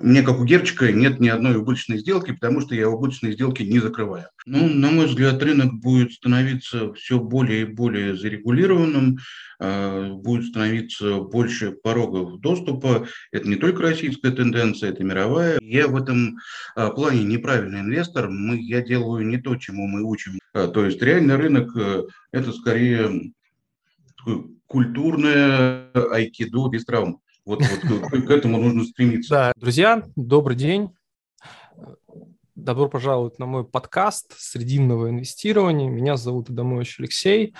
[0.00, 3.80] Мне, как у Герчика, нет ни одной убыточной сделки, потому что я убыточные сделки не
[3.80, 4.28] закрываю.
[4.46, 9.18] Ну, на мой взгляд, рынок будет становиться все более и более зарегулированным,
[9.58, 13.06] а, будет становиться больше порогов доступа.
[13.30, 15.58] Это не только российская тенденция, это мировая.
[15.60, 16.38] Я в этом
[16.76, 18.30] а, плане неправильный инвестор.
[18.30, 20.38] Мы, я делаю не то, чему мы учим.
[20.54, 21.76] А, то есть реальный рынок
[22.32, 23.32] это скорее
[24.66, 27.20] культурное айкидо без травм.
[27.44, 29.30] Вот, вот к, к этому нужно стремиться.
[29.30, 30.90] Да, друзья, добрый день.
[32.54, 35.88] Добро пожаловать на мой подкаст «Срединного инвестирования».
[35.88, 37.54] Меня зовут Адамович Алексей.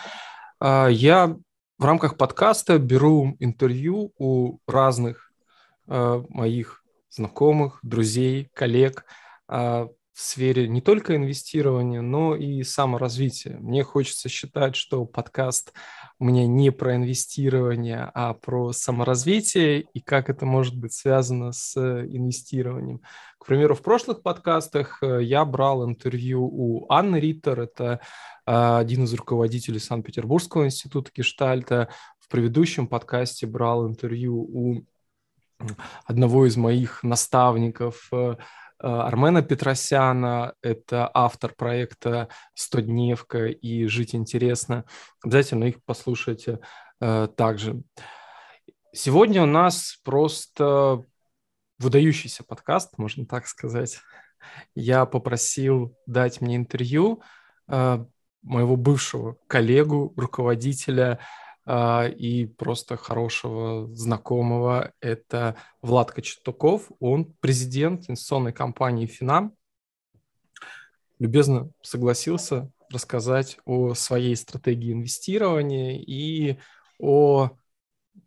[0.58, 1.34] А, я
[1.78, 5.32] в рамках подкаста беру интервью у разных
[5.86, 9.06] а, моих знакомых, друзей, коллег
[9.48, 9.88] а,
[10.20, 13.56] сфере не только инвестирования, но и саморазвития.
[13.58, 15.72] Мне хочется считать, что подкаст
[16.18, 21.76] у меня не про инвестирование, а про саморазвитие и как это может быть связано с
[21.76, 23.00] инвестированием.
[23.38, 28.00] К примеру, в прошлых подкастах э, я брал интервью у Анны Риттер, это
[28.44, 31.88] а, один из руководителей Санкт-Петербургского института Гештальта.
[32.18, 34.84] В предыдущем подкасте брал интервью у
[36.04, 38.36] одного из моих наставников э, Э,
[38.82, 44.84] Армена Петросяна, это автор проекта «100-дневка» и «Жить интересно».
[45.22, 46.60] Обязательно их послушайте
[47.00, 47.82] э, также.
[48.92, 51.04] Сегодня у нас просто
[51.78, 54.00] выдающийся подкаст, можно так сказать.
[54.74, 57.22] Я попросил дать мне интервью
[57.68, 58.04] э,
[58.42, 61.20] моего бывшего коллегу, руководителя
[62.16, 64.92] и просто хорошего знакомого.
[65.00, 69.54] Это Влад Кочетуков, он президент инвестиционной компании «Финам».
[71.18, 76.58] Любезно согласился рассказать о своей стратегии инвестирования и
[76.98, 77.50] о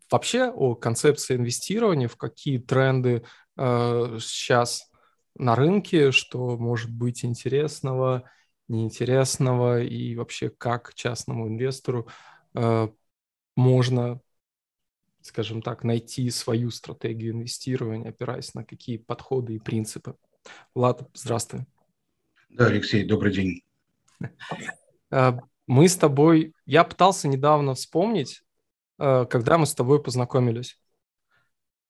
[0.09, 3.23] вообще о концепции инвестирования, в какие тренды
[3.57, 4.89] э, сейчас
[5.35, 8.29] на рынке, что может быть интересного,
[8.67, 12.07] неинтересного и вообще как частному инвестору
[12.55, 12.87] э,
[13.55, 14.19] можно,
[15.21, 20.15] скажем так, найти свою стратегию инвестирования, опираясь на какие подходы и принципы.
[20.73, 21.65] Влад, здравствуй.
[22.49, 23.63] Да, Алексей, добрый день.
[25.11, 25.33] Э,
[25.67, 28.43] мы с тобой, я пытался недавно вспомнить,
[28.99, 30.79] э, когда мы с тобой познакомились.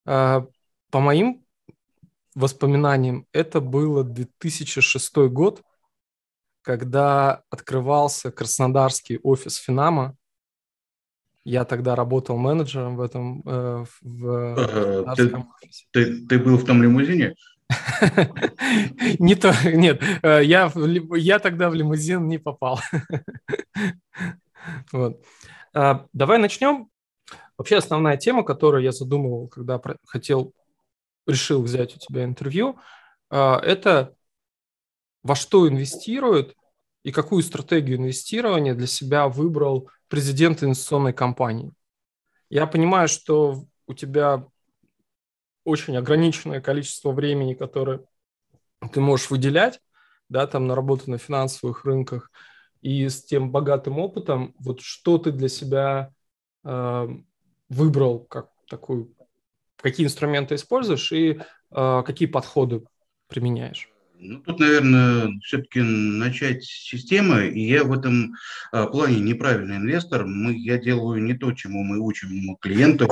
[0.05, 0.41] Э,
[0.89, 1.43] по моим
[2.35, 5.63] воспоминаниям, это было 2006 год,
[6.61, 10.15] когда открывался краснодарский офис Финама,
[11.45, 15.33] я тогда работал менеджером в этом э, в э, ты,
[15.91, 17.35] ты, ты был в том лимузине?
[19.19, 20.71] Не то, нет, э, я,
[21.15, 22.79] я тогда в лимузин не попал.
[24.91, 25.21] вот.
[25.73, 26.89] А, давай начнем.
[27.57, 30.53] Вообще основная тема, которую я задумывал, когда хотел,
[31.27, 32.77] решил взять у тебя интервью,
[33.29, 34.13] а, это
[35.23, 36.55] во что инвестируют
[37.03, 41.71] и какую стратегию инвестирования для себя выбрал президент инвестиционной компании.
[42.47, 44.45] Я понимаю, что у тебя
[45.63, 48.05] очень ограниченное количество времени, которое
[48.91, 49.81] ты можешь выделять,
[50.29, 52.29] да, там на работу на финансовых рынках,
[52.83, 56.13] и с тем богатым опытом, вот что ты для себя
[56.63, 57.07] э,
[57.69, 59.15] выбрал, как такую,
[59.77, 61.41] какие инструменты используешь и
[61.71, 62.83] э, какие подходы
[63.25, 63.91] применяешь?
[64.25, 68.35] Ну, тут, наверное, все-таки начать с системы, и я в этом
[68.71, 70.25] а, плане неправильный инвестор.
[70.25, 73.11] Мы, я делаю не то, чему мы учим клиентов,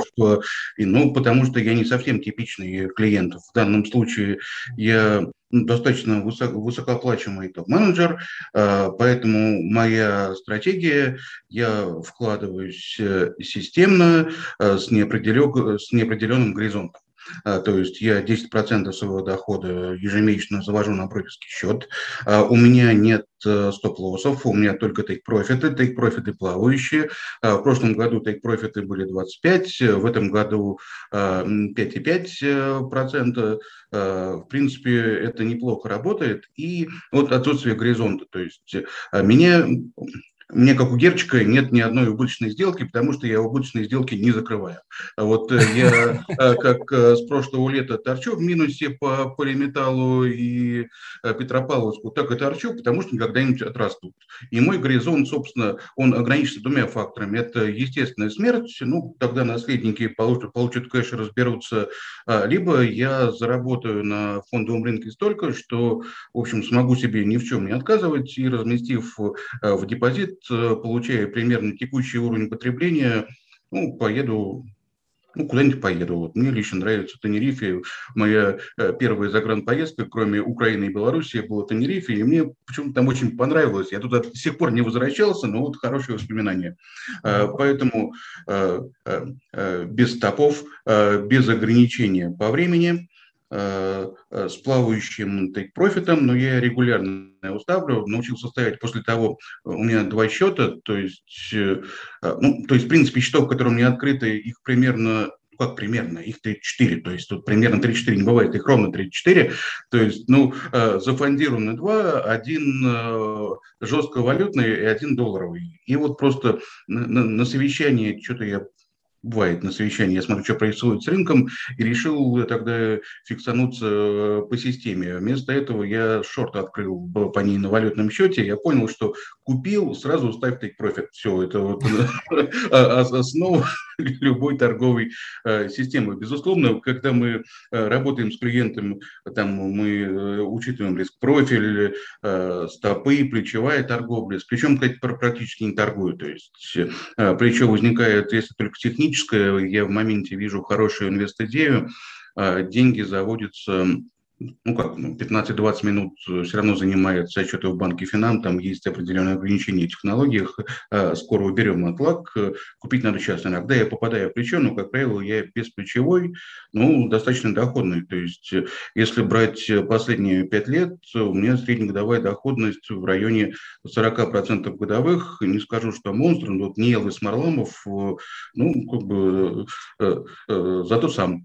[0.78, 3.34] и, ну, потому что я не совсем типичный клиент.
[3.34, 4.38] В данном случае
[4.78, 8.22] я достаточно высоко, высокооплачиваемый топ-менеджер,
[8.54, 11.18] а, поэтому моя стратегия,
[11.50, 17.01] я вкладываюсь э, системно с, неопределен, с неопределенным горизонтом.
[17.44, 21.88] А, то есть я 10% своего дохода ежемесячно завожу на брокерский счет.
[22.24, 27.10] А, у меня нет э, стоп-лоссов, у меня только тейк-профиты, тейк-профиты плавающие.
[27.42, 30.78] В прошлом году тейк-профиты были 25, в этом году
[31.12, 33.58] 5,5%.
[33.90, 36.44] В принципе, это неплохо работает.
[36.56, 38.26] И вот отсутствие горизонта.
[38.30, 38.76] То есть
[39.12, 39.66] меня
[40.52, 44.30] мне, как у Герчика, нет ни одной убыточной сделки, потому что я убыточные сделки не
[44.30, 44.80] закрываю.
[45.16, 50.24] А вот э, я, э, как э, с прошлого лета, торчу в минусе по полиметаллу
[50.24, 50.88] и
[51.22, 54.14] Петропавловску, так и торчу, потому что когда-нибудь отрастут.
[54.50, 57.38] И мой горизонт, собственно, он ограничен двумя факторами.
[57.38, 61.88] Это естественная смерть, ну, тогда наследники получат, получат кэш и разберутся,
[62.26, 66.02] а, либо я заработаю на фондовом рынке столько, что,
[66.34, 71.76] в общем, смогу себе ни в чем не отказывать и разместив в депозит получая примерно
[71.76, 73.26] текущий уровень потребления,
[73.70, 74.64] ну, поеду
[75.34, 76.16] ну, куда-нибудь поеду.
[76.16, 77.82] Вот мне лично нравится Тенерифе.
[78.14, 83.36] Моя э, первая загранпоездка, кроме Украины и Беларуси, была Тенерифе, и мне почему-то там очень
[83.36, 83.92] понравилось.
[83.92, 86.76] Я туда до сих пор не возвращался, но вот хорошие воспоминания.
[87.24, 88.12] Э, поэтому
[88.46, 88.80] э,
[89.86, 93.08] без стопов, без ограничения по времени,
[93.52, 100.26] с плавающим тейк-профитом, но я регулярно его ставлю, научился ставить после того, у меня два
[100.28, 101.52] счета, то есть,
[102.22, 106.18] ну, то есть, в принципе, счетов, которые у меня открыты, их примерно ну, как примерно,
[106.18, 109.52] их 34, то есть тут примерно 34, не бывает их ровно 34,
[109.90, 115.82] то есть, ну, зафондированы два, один жестко валютный и один долларовый.
[115.84, 118.62] И вот просто на, на, на совещании что-то я
[119.22, 121.48] бывает на совещании, я смотрю, что происходит с рынком,
[121.78, 125.16] и решил тогда фиксануться э, по системе.
[125.16, 130.32] Вместо этого я шорт открыл по ней на валютном счете, я понял, что купил, сразу
[130.32, 131.06] ставь take profit.
[131.12, 131.84] Все, это вот
[132.70, 133.66] а, основа
[133.98, 135.12] любой торговой
[135.44, 136.16] э, системы.
[136.16, 137.42] Безусловно, когда мы
[137.72, 139.00] э, работаем с клиентом,
[139.34, 141.94] там мы учитываем риск-профиль,
[142.68, 144.38] стопы, плечевая торговля.
[144.38, 146.16] С плечом, кстати, практически не торгую.
[146.16, 146.76] То есть
[147.38, 151.90] плечо возникает, если только техническое, я в моменте вижу хорошую инвест-идею,
[152.34, 153.86] а, деньги заводятся
[154.64, 158.86] ну как, 15-20 ну, минут э, все равно занимает отчеты в банке Финам, там есть
[158.86, 160.58] определенные ограничения в технологиях,
[160.90, 163.46] а, скоро уберем отлак, э, купить надо сейчас.
[163.46, 166.34] Иногда я попадаю в плечо, но, как правило, я бесплечевой,
[166.72, 168.04] ну, достаточно доходный.
[168.06, 173.54] То есть, э, если брать последние 5 лет, у меня среднегодовая доходность в районе
[173.86, 175.38] 40% годовых.
[175.40, 177.84] Не скажу, что монстр, но вот не Элвис Марламов,
[178.54, 179.66] ну, как бы,
[179.98, 181.44] зато сам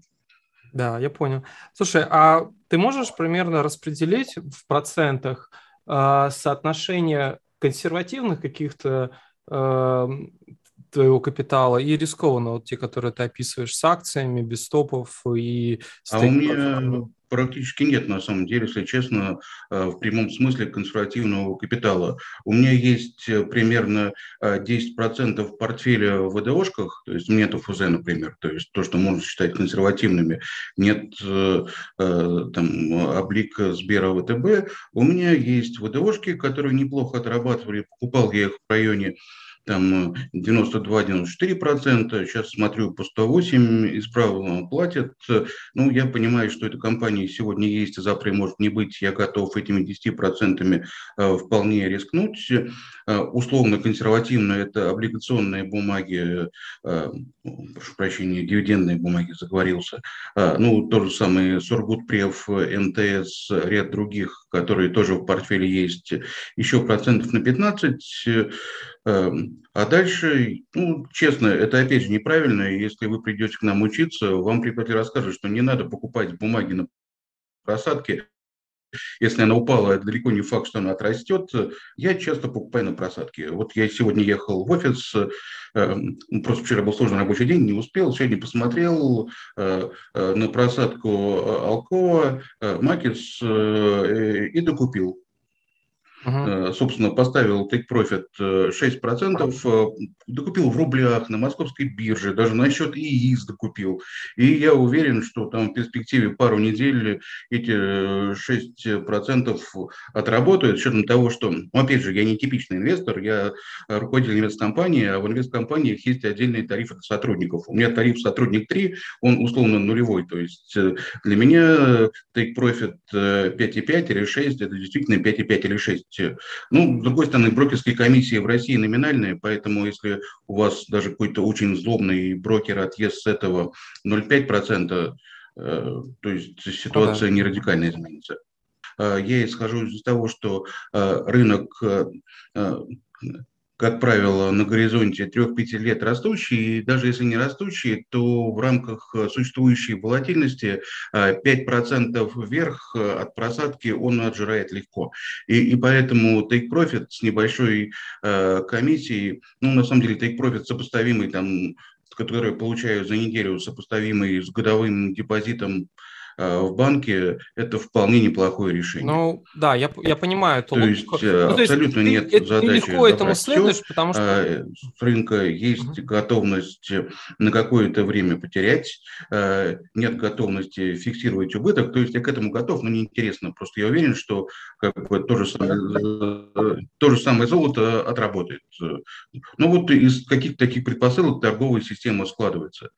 [0.72, 1.44] да, я понял.
[1.72, 5.50] Слушай, а ты можешь примерно распределить в процентах
[5.86, 9.10] э, соотношение консервативных каких-то
[9.50, 10.08] э,
[10.90, 15.80] твоего капитала и рискованного, вот те, которые ты описываешь с акциями, без стопов и...
[16.10, 19.38] А у меня практически нет, на самом деле, если честно,
[19.70, 22.18] э, в прямом смысле консервативного капитала.
[22.44, 24.12] У меня есть э, примерно
[24.42, 29.22] 10% э, портфеля в ВДОшках, то есть нет ФЗ, например, то есть то, что можно
[29.22, 30.40] считать консервативными,
[30.76, 31.14] нет
[31.96, 34.70] там облика Сбера ВТБ.
[34.92, 39.16] У меня есть ВДОшки, которые неплохо отрабатывали, покупал я их в районе
[39.68, 45.12] там 92-94%, сейчас смотрю по 108 исправно платят.
[45.74, 49.54] Ну, я понимаю, что эта компания сегодня есть, а завтра может не быть, я готов
[49.58, 50.84] этими 10%
[51.18, 52.50] э, вполне рискнуть.
[52.50, 56.48] Э, условно консервативно это облигационные бумаги,
[56.84, 57.10] э,
[57.42, 60.00] прошу прощения, дивидендные бумаги, заговорился.
[60.34, 66.12] Ну, то же самое Сургутпрев, МТС, ряд других, которые тоже в портфеле есть,
[66.56, 68.28] еще процентов на 15
[69.08, 72.64] Эм, а дальше, ну, честно, это опять же неправильно.
[72.64, 76.88] Если вы придете к нам учиться, вам преподаватель расскажет, что не надо покупать бумаги на
[77.64, 78.26] просадке.
[79.20, 81.50] Если она упала, это далеко не факт, что она отрастет.
[81.96, 83.50] Я часто покупаю на просадке.
[83.50, 85.14] Вот я сегодня ехал в офис,
[85.74, 88.12] эм, просто вчера был сложный рабочий день, не успел.
[88.12, 95.18] Сегодня посмотрел э, э, на просадку э, Алкова, Макис и докупил.
[96.28, 96.72] Uh-huh.
[96.72, 98.70] Собственно, поставил take profit 6%,
[99.00, 99.90] uh-huh.
[100.26, 104.02] докупил в рублях на московской бирже, даже на счет ИИС докупил.
[104.36, 107.20] И я уверен, что там в перспективе пару недель
[107.50, 109.58] эти 6%
[110.12, 113.52] отработают, с учетом того, что, опять же, я не типичный инвестор, я
[113.88, 117.64] руководитель инвесткомпании, а в инвесткомпаниях есть отдельные тарифы для сотрудников.
[117.68, 120.76] У меня тариф сотрудник 3, он условно нулевой, то есть
[121.24, 126.36] для меня take profit 5,5 или 6, это действительно 5,5 или 6 есть,
[126.70, 131.44] ну, с другой стороны, брокерские комиссии в России номинальные, поэтому если у вас даже какой-то
[131.44, 133.72] очень злобный брокер отъест с этого
[134.06, 135.14] 0,5%,
[135.56, 137.34] э, то есть ситуация ну, да.
[137.34, 138.38] не радикально изменится.
[138.98, 141.82] Э, я исхожу из того, что э, рынок
[143.78, 149.14] как правило, на горизонте 3-5 лет растущий, и даже если не растущий, то в рамках
[149.30, 150.82] существующей волатильности
[151.14, 155.12] 5% а, вверх от просадки он отжирает легко.
[155.46, 157.92] И, и поэтому take profit с небольшой
[158.24, 161.74] э, комиссией, ну, на самом деле take profit сопоставимый там
[162.16, 165.88] который получаю за неделю, сопоставимый с годовым депозитом
[166.38, 169.10] в банке, это вполне неплохое решение.
[169.10, 172.80] Ну, да, я, я понимаю эту То есть ну, то абсолютно есть, нет ты, задачи
[172.80, 174.22] ты легко этому следуешь, потому что...
[174.22, 176.02] А, с рынка есть угу.
[176.02, 176.92] готовность
[177.38, 179.00] на какое-то время потерять,
[179.32, 183.52] а, нет готовности фиксировать убыток, то есть я к этому готов, но неинтересно.
[183.52, 184.46] Просто я уверен, что
[184.78, 188.60] как бы, то, же самое, то же самое золото отработает.
[188.80, 192.90] Ну вот из каких-то таких предпосылок торговая система складывается.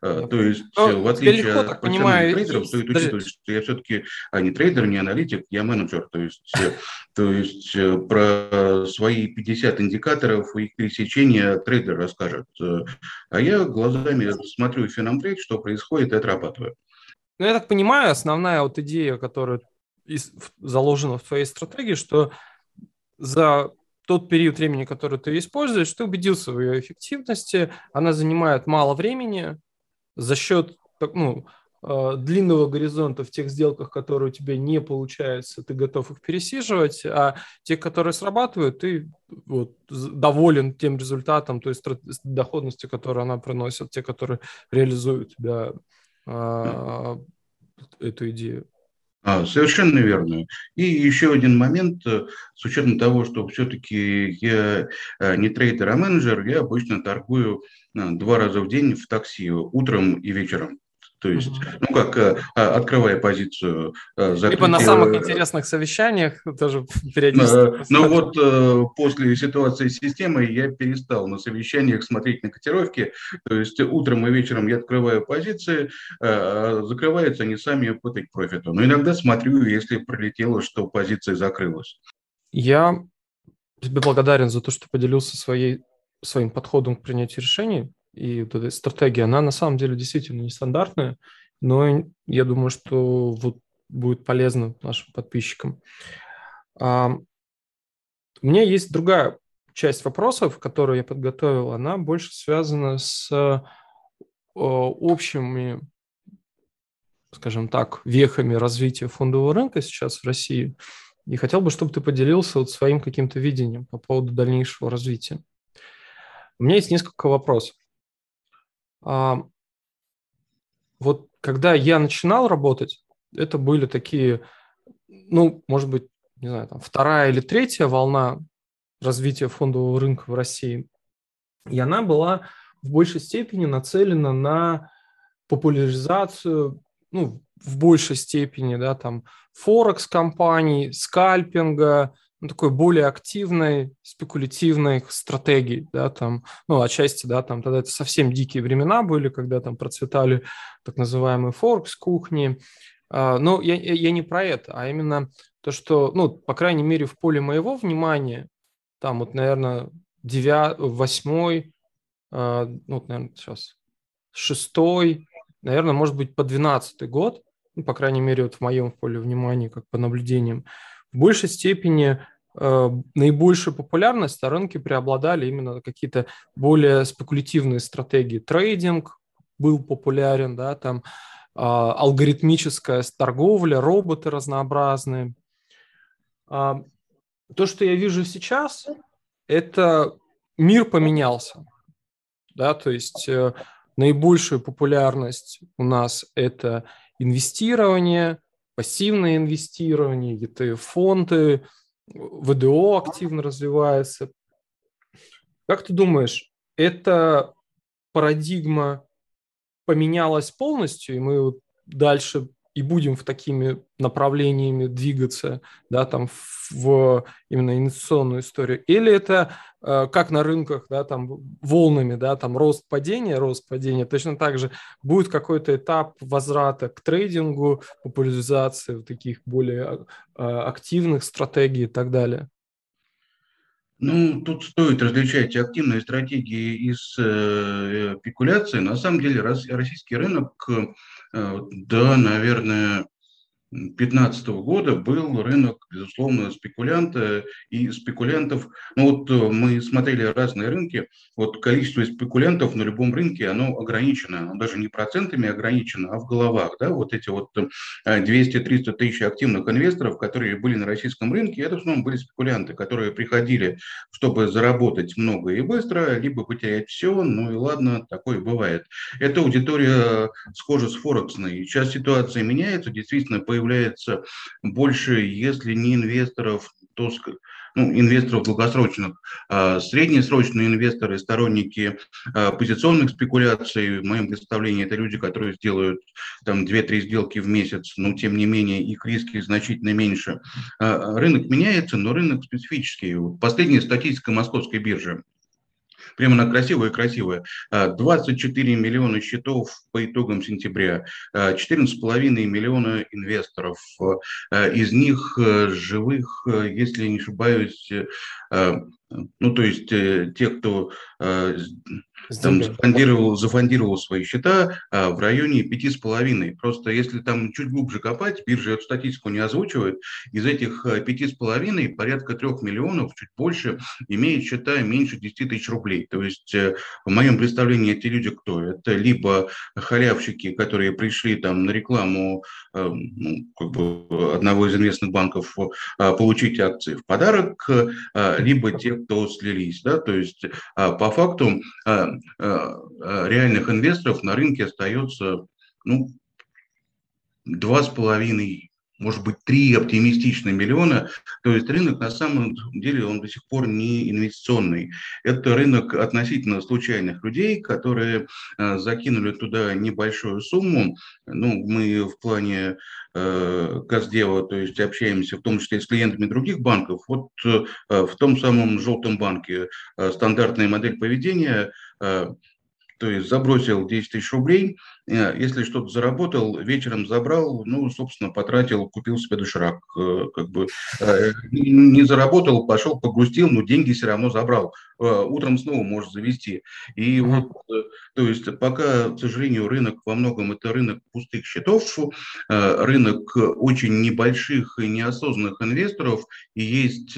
[0.00, 3.28] А, то есть, Но ну, в отличие от понимаю, трейдеров, стоит учитывать, Даже...
[3.28, 6.08] что я все-таки а не трейдер, не аналитик, я менеджер.
[6.12, 6.72] То есть, э,
[7.14, 12.46] то есть э, про свои 50 индикаторов и их пересечения трейдер расскажет.
[12.62, 12.84] Э,
[13.30, 16.74] а я глазами смотрю FinamTrade, что происходит, и отрабатываю.
[17.38, 19.60] Ну, я так понимаю, основная вот идея, которая
[20.60, 22.32] заложена в твоей стратегии, что
[23.18, 23.72] за
[24.06, 29.58] тот период времени, который ты используешь, ты убедился в ее эффективности, она занимает мало времени
[30.18, 31.46] за счет ну,
[31.82, 37.06] э, длинного горизонта в тех сделках, которые у тебя не получается, ты готов их пересиживать,
[37.06, 39.10] а те, которые срабатывают, ты
[39.46, 41.82] вот, доволен тем результатом, то есть
[42.24, 45.72] доходностью, которую она приносит, те, которые реализуют у тебя
[46.26, 47.16] э,
[48.00, 48.66] эту идею.
[49.30, 50.46] А, совершенно верно.
[50.74, 54.88] И еще один момент, э, с учетом того, что все-таки я
[55.20, 57.60] э, не трейдер, а менеджер, я обычно торгую
[57.94, 60.78] э, два раза в день в такси, утром и вечером.
[61.20, 64.50] То есть, ну как, э, а, открывая позицию э, закрытия...
[64.50, 67.92] Либо на самых интересных совещаниях тоже периодически.
[67.92, 73.12] Но вот э, после ситуации с системой я перестал на совещаниях смотреть на котировки.
[73.48, 78.72] То есть утром и вечером я открываю позиции, а закрываются они сами по take профиту.
[78.72, 82.00] Но иногда смотрю, если пролетело, что позиция закрылась.
[82.52, 82.96] Я
[83.80, 85.80] тебе благодарен за то, что поделился своей,
[86.22, 91.16] своим подходом к принятию решений и вот эта стратегия, она на самом деле действительно нестандартная,
[91.60, 93.58] но я думаю, что вот
[93.88, 95.80] будет полезно нашим подписчикам.
[96.78, 97.10] А,
[98.42, 99.38] у меня есть другая
[99.72, 103.60] часть вопросов, которую я подготовил, она больше связана с э,
[104.54, 105.80] общими,
[107.32, 110.76] скажем так, вехами развития фондового рынка сейчас в России.
[111.26, 115.40] И хотел бы, чтобы ты поделился вот своим каким-то видением по поводу дальнейшего развития.
[116.58, 117.76] У меня есть несколько вопросов.
[119.02, 119.42] А,
[121.00, 124.42] вот когда я начинал работать, это были такие,
[125.08, 128.38] ну, может быть, не знаю, там вторая или третья волна
[129.00, 130.88] развития фондового рынка в России.
[131.68, 132.48] И она была
[132.82, 134.90] в большей степени нацелена на
[135.48, 145.88] популяризацию, ну, в большей степени, да, там, форекс-компаний, скальпинга, ну, такой более активной, спекулятивной стратегии,
[145.92, 150.42] да, там, ну, отчасти, да, там, тогда это совсем дикие времена были, когда там процветали
[150.84, 152.58] так называемые форекс-кухни,
[153.10, 155.30] а, но я, я не про это, а именно
[155.62, 158.48] то, что, ну, по крайней мере, в поле моего внимания,
[159.00, 159.90] там вот, наверное,
[160.22, 161.72] девятый, восьмой,
[162.30, 163.76] а, ну, вот, наверное, сейчас,
[164.30, 165.26] шестой,
[165.62, 167.42] наверное, может быть, по двенадцатый год,
[167.74, 170.64] ну, по крайней мере, вот в моем поле внимания, как по наблюдениям,
[171.12, 172.18] в большей степени
[172.58, 178.38] э, наибольшую популярность на рынке преобладали именно какие-то более спекулятивные стратегии.
[178.38, 179.18] Трейдинг
[179.58, 181.02] был популярен, да, там э,
[181.54, 185.34] алгоритмическая торговля, роботы разнообразные.
[186.50, 186.74] Э,
[187.54, 188.86] то, что я вижу сейчас,
[189.46, 190.16] это
[190.56, 191.64] мир поменялся.
[192.54, 193.54] Да, то есть э,
[193.96, 196.84] наибольшую популярность у нас это
[197.18, 198.38] инвестирование,
[198.78, 201.66] пассивное инвестирование, ETF-фонды,
[202.06, 204.30] ВДО активно развивается.
[205.66, 207.54] Как ты думаешь, эта
[208.12, 209.04] парадигма
[209.84, 211.54] поменялась полностью, и мы
[211.86, 216.28] дальше и будем в такими направлениями двигаться, да, там
[216.70, 221.28] в именно инвестиционную историю, или это как на рынках, да, там
[221.62, 224.70] волнами, да, там рост падения, рост падения, точно так же
[225.02, 230.06] будет какой-то этап возврата к трейдингу, популяризации таких более
[230.36, 232.48] э, активных стратегий и так далее.
[234.00, 238.78] Ну, тут стоит различать активные стратегии из э, спекуляции.
[238.78, 240.54] На самом деле российский рынок
[241.32, 243.06] Э, да, наверное,
[243.70, 248.68] 2015 года был рынок, безусловно, спекулянта и спекулянтов.
[248.96, 254.38] Ну вот э, мы смотрели разные рынки, вот количество спекулянтов на любом рынке, оно ограничено,
[254.38, 256.76] оно даже не процентами ограничено, а в головах.
[256.80, 256.88] Да?
[256.90, 257.50] Вот эти вот
[258.06, 262.72] 200-300 э, тысяч активных инвесторов, которые были на российском рынке, это в основном были спекулянты,
[262.72, 263.78] которые приходили,
[264.12, 268.86] чтобы заработать много и быстро, либо потерять все, ну и ладно, такое бывает.
[269.20, 271.64] Эта аудитория схожа с Форексной.
[271.66, 274.22] Сейчас ситуация меняется, действительно, по появляется
[274.62, 277.10] больше, если не инвесторов, то
[277.74, 281.98] ну, инвесторов долгосрочных, а среднесрочные инвесторы, сторонники
[282.34, 286.00] а, позиционных спекуляций, в моем представлении, это люди, которые сделают
[286.44, 290.40] там 2-3 сделки в месяц, но тем не менее их риски значительно меньше.
[290.80, 293.16] А, рынок меняется, но рынок специфический.
[293.40, 295.22] Последняя статистика московской биржи
[296.18, 297.44] Прямо на красивое-красивое.
[297.70, 303.78] 24 миллиона счетов по итогам сентября, 14,5 миллиона инвесторов.
[304.52, 307.88] Из них живых, если не ошибаюсь,
[308.50, 310.90] ну, то есть те, кто
[312.42, 316.56] там зафондировал, зафондировал свои счета а, в районе пяти с половиной.
[316.56, 319.96] Просто если там чуть глубже копать, биржа эту статистику не озвучивает,
[320.32, 325.48] из этих а, пяти с половиной порядка трех миллионов, чуть больше, имеют счета меньше 10
[325.48, 326.06] тысяч рублей.
[326.10, 328.62] То есть э, в моем представлении эти люди кто?
[328.62, 332.44] Это либо халявщики, которые пришли там на рекламу
[332.74, 335.64] э, ну, как бы одного из известных банков э,
[335.98, 337.68] получить акции в подарок,
[338.38, 339.82] либо те, кто слились.
[339.82, 339.98] Да?
[339.98, 340.44] То есть
[340.74, 342.07] по факту э,
[342.38, 345.46] реальных инвесторов на рынке остается
[345.84, 346.08] ну,
[347.48, 351.08] два с половиной, может быть, три оптимистичных миллиона.
[351.42, 354.90] То есть рынок на самом деле он до сих пор не инвестиционный.
[355.22, 358.26] Это рынок относительно случайных людей, которые
[358.58, 360.96] э, закинули туда небольшую сумму.
[361.26, 362.76] Ну, мы в плане
[363.14, 367.02] э, Газдева, то есть общаемся в том числе с клиентами других банков.
[367.06, 371.87] Вот э, в том самом желтом банке э, стандартная модель поведения– Э,
[372.98, 374.76] то есть забросил 10 тысяч рублей,
[375.08, 380.66] э, если что-то заработал, вечером забрал, ну, собственно, потратил, купил себе доширак, э, как бы
[381.52, 384.74] не заработал, пошел, погрустил, но деньги все равно забрал.
[385.00, 386.64] Утром снова может завести.
[386.96, 387.52] И вот,
[388.16, 391.84] то есть пока, к сожалению, рынок во многом это рынок пустых счетов,
[392.48, 396.24] рынок очень небольших и неосознанных инвесторов,
[396.56, 397.16] и есть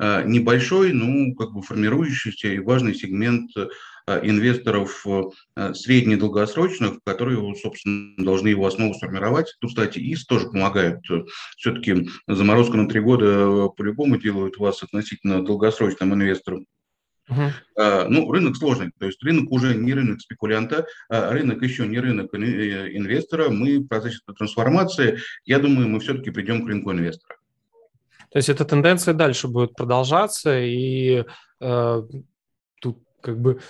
[0.00, 3.68] небольшой, ну, как бы формирующийся и важный сегмент Э,
[4.06, 9.54] инвесторов э, средне-долгосрочных, которые, собственно, должны его основу сформировать.
[9.60, 11.00] Тут, кстати, ИС тоже помогает.
[11.56, 16.66] Все-таки заморозка на три года э, по-любому делают вас относительно долгосрочным инвестором.
[17.30, 18.08] Uh-huh.
[18.08, 22.34] Ну, рынок сложный, то есть рынок уже не рынок спекулянта, а рынок еще не рынок
[22.34, 23.48] инвестора.
[23.48, 27.36] Мы в процессе трансформации, я думаю, мы все-таки придем к рынку инвестора.
[28.32, 31.24] То есть эта тенденция дальше будет продолжаться, и
[31.60, 32.02] э,
[32.80, 33.60] тут как бы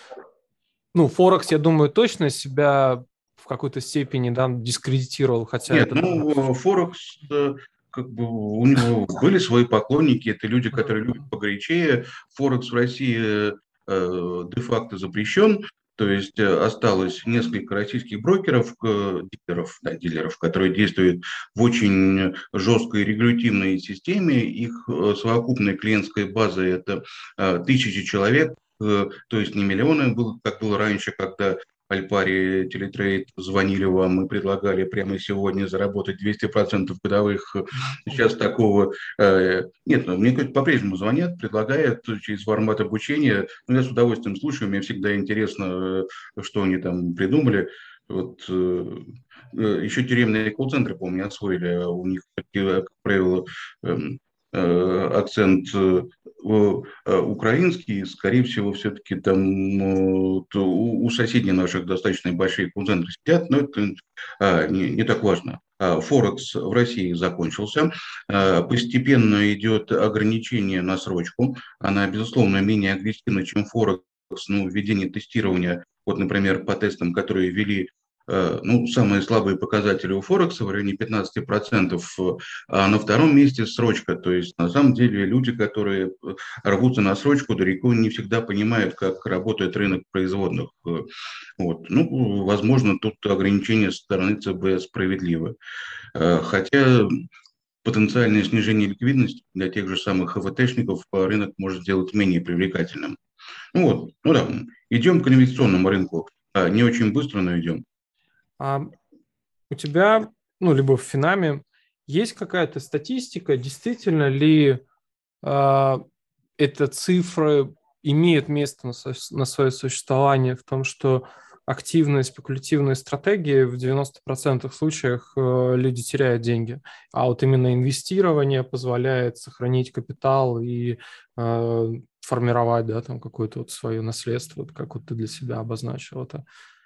[0.94, 3.04] ну, Форекс, я думаю, точно себя
[3.36, 5.74] в какой-то степени да, дискредитировал, хотя...
[5.74, 5.96] Нет, это...
[5.96, 7.18] ну, Форекс,
[7.90, 12.06] как бы у него были свои поклонники, это люди, которые любят погорячее.
[12.34, 13.52] Форекс в России
[13.88, 15.64] э, де-факто запрещен,
[15.96, 21.22] то есть э, осталось несколько российских брокеров, э, дилеров, да, дилеров, которые действуют
[21.54, 24.42] в очень жесткой регулятивной системе.
[24.44, 27.02] Их э, совокупная клиентская база– это
[27.66, 28.71] тысячи человек, Э,
[29.28, 31.56] то есть не миллионы, как было раньше, когда
[31.92, 37.54] Альпари, Телетрейд звонили вам и предлагали прямо сегодня заработать 200% годовых.
[38.08, 40.06] Сейчас такого э, нет.
[40.06, 43.46] Но мне по-прежнему звонят, предлагают через формат обучения.
[43.68, 47.68] Но я с удовольствием слушаю, мне всегда интересно, э, что они там придумали.
[48.08, 51.84] Вот, еще тюремные колл-центры, помню, освоили.
[51.84, 53.44] У них, как правило,
[53.84, 54.18] эм,
[54.52, 55.66] акцент
[56.44, 63.94] Э, украинский, скорее всего, все-таки там у, соседей наших достаточно большие концентры сидят, но это
[64.40, 65.60] а, не, так важно.
[65.78, 67.92] А, Форекс в России закончился.
[68.28, 71.56] А, постепенно идет ограничение на срочку.
[71.78, 74.02] Она, безусловно, менее агрессивна, чем Форекс,
[74.48, 80.20] ну, введение тестирования, вот, например, по тестам, которые ввели Э, ну, самые слабые показатели у
[80.20, 82.00] Форекса в районе 15%,
[82.68, 84.14] а на втором месте срочка.
[84.16, 88.94] То есть, на самом деле, люди, которые э, рвутся на срочку, далеко не всегда понимают,
[88.94, 90.70] как работает рынок производных.
[90.86, 90.98] Э,
[91.58, 91.90] вот.
[91.90, 95.56] Ну, возможно, тут ограничения со стороны ЦБ справедливы.
[96.14, 97.08] Хотя
[97.84, 103.16] потенциальное снижение ликвидности для тех же самых ХВТшников рынок может сделать менее привлекательным.
[103.74, 104.46] Ну вот, ну да,
[104.90, 106.28] идем к инвестиционному рынку.
[106.54, 107.84] Не очень быстро, но идем.
[108.62, 108.80] А
[109.70, 111.64] у тебя, ну, либо в Финаме,
[112.06, 114.78] есть какая-то статистика, действительно ли
[115.42, 115.98] э,
[116.56, 118.92] эта цифра имеет место на,
[119.32, 121.26] на свое существование в том, что
[121.66, 126.80] активные спекулятивные стратегии в 90% случаях э, люди теряют деньги,
[127.12, 130.98] а вот именно инвестирование позволяет сохранить капитал и
[131.36, 136.22] э, формировать, да, там какое-то вот свое наследство, вот как вот ты для себя обозначил
[136.22, 136.44] это.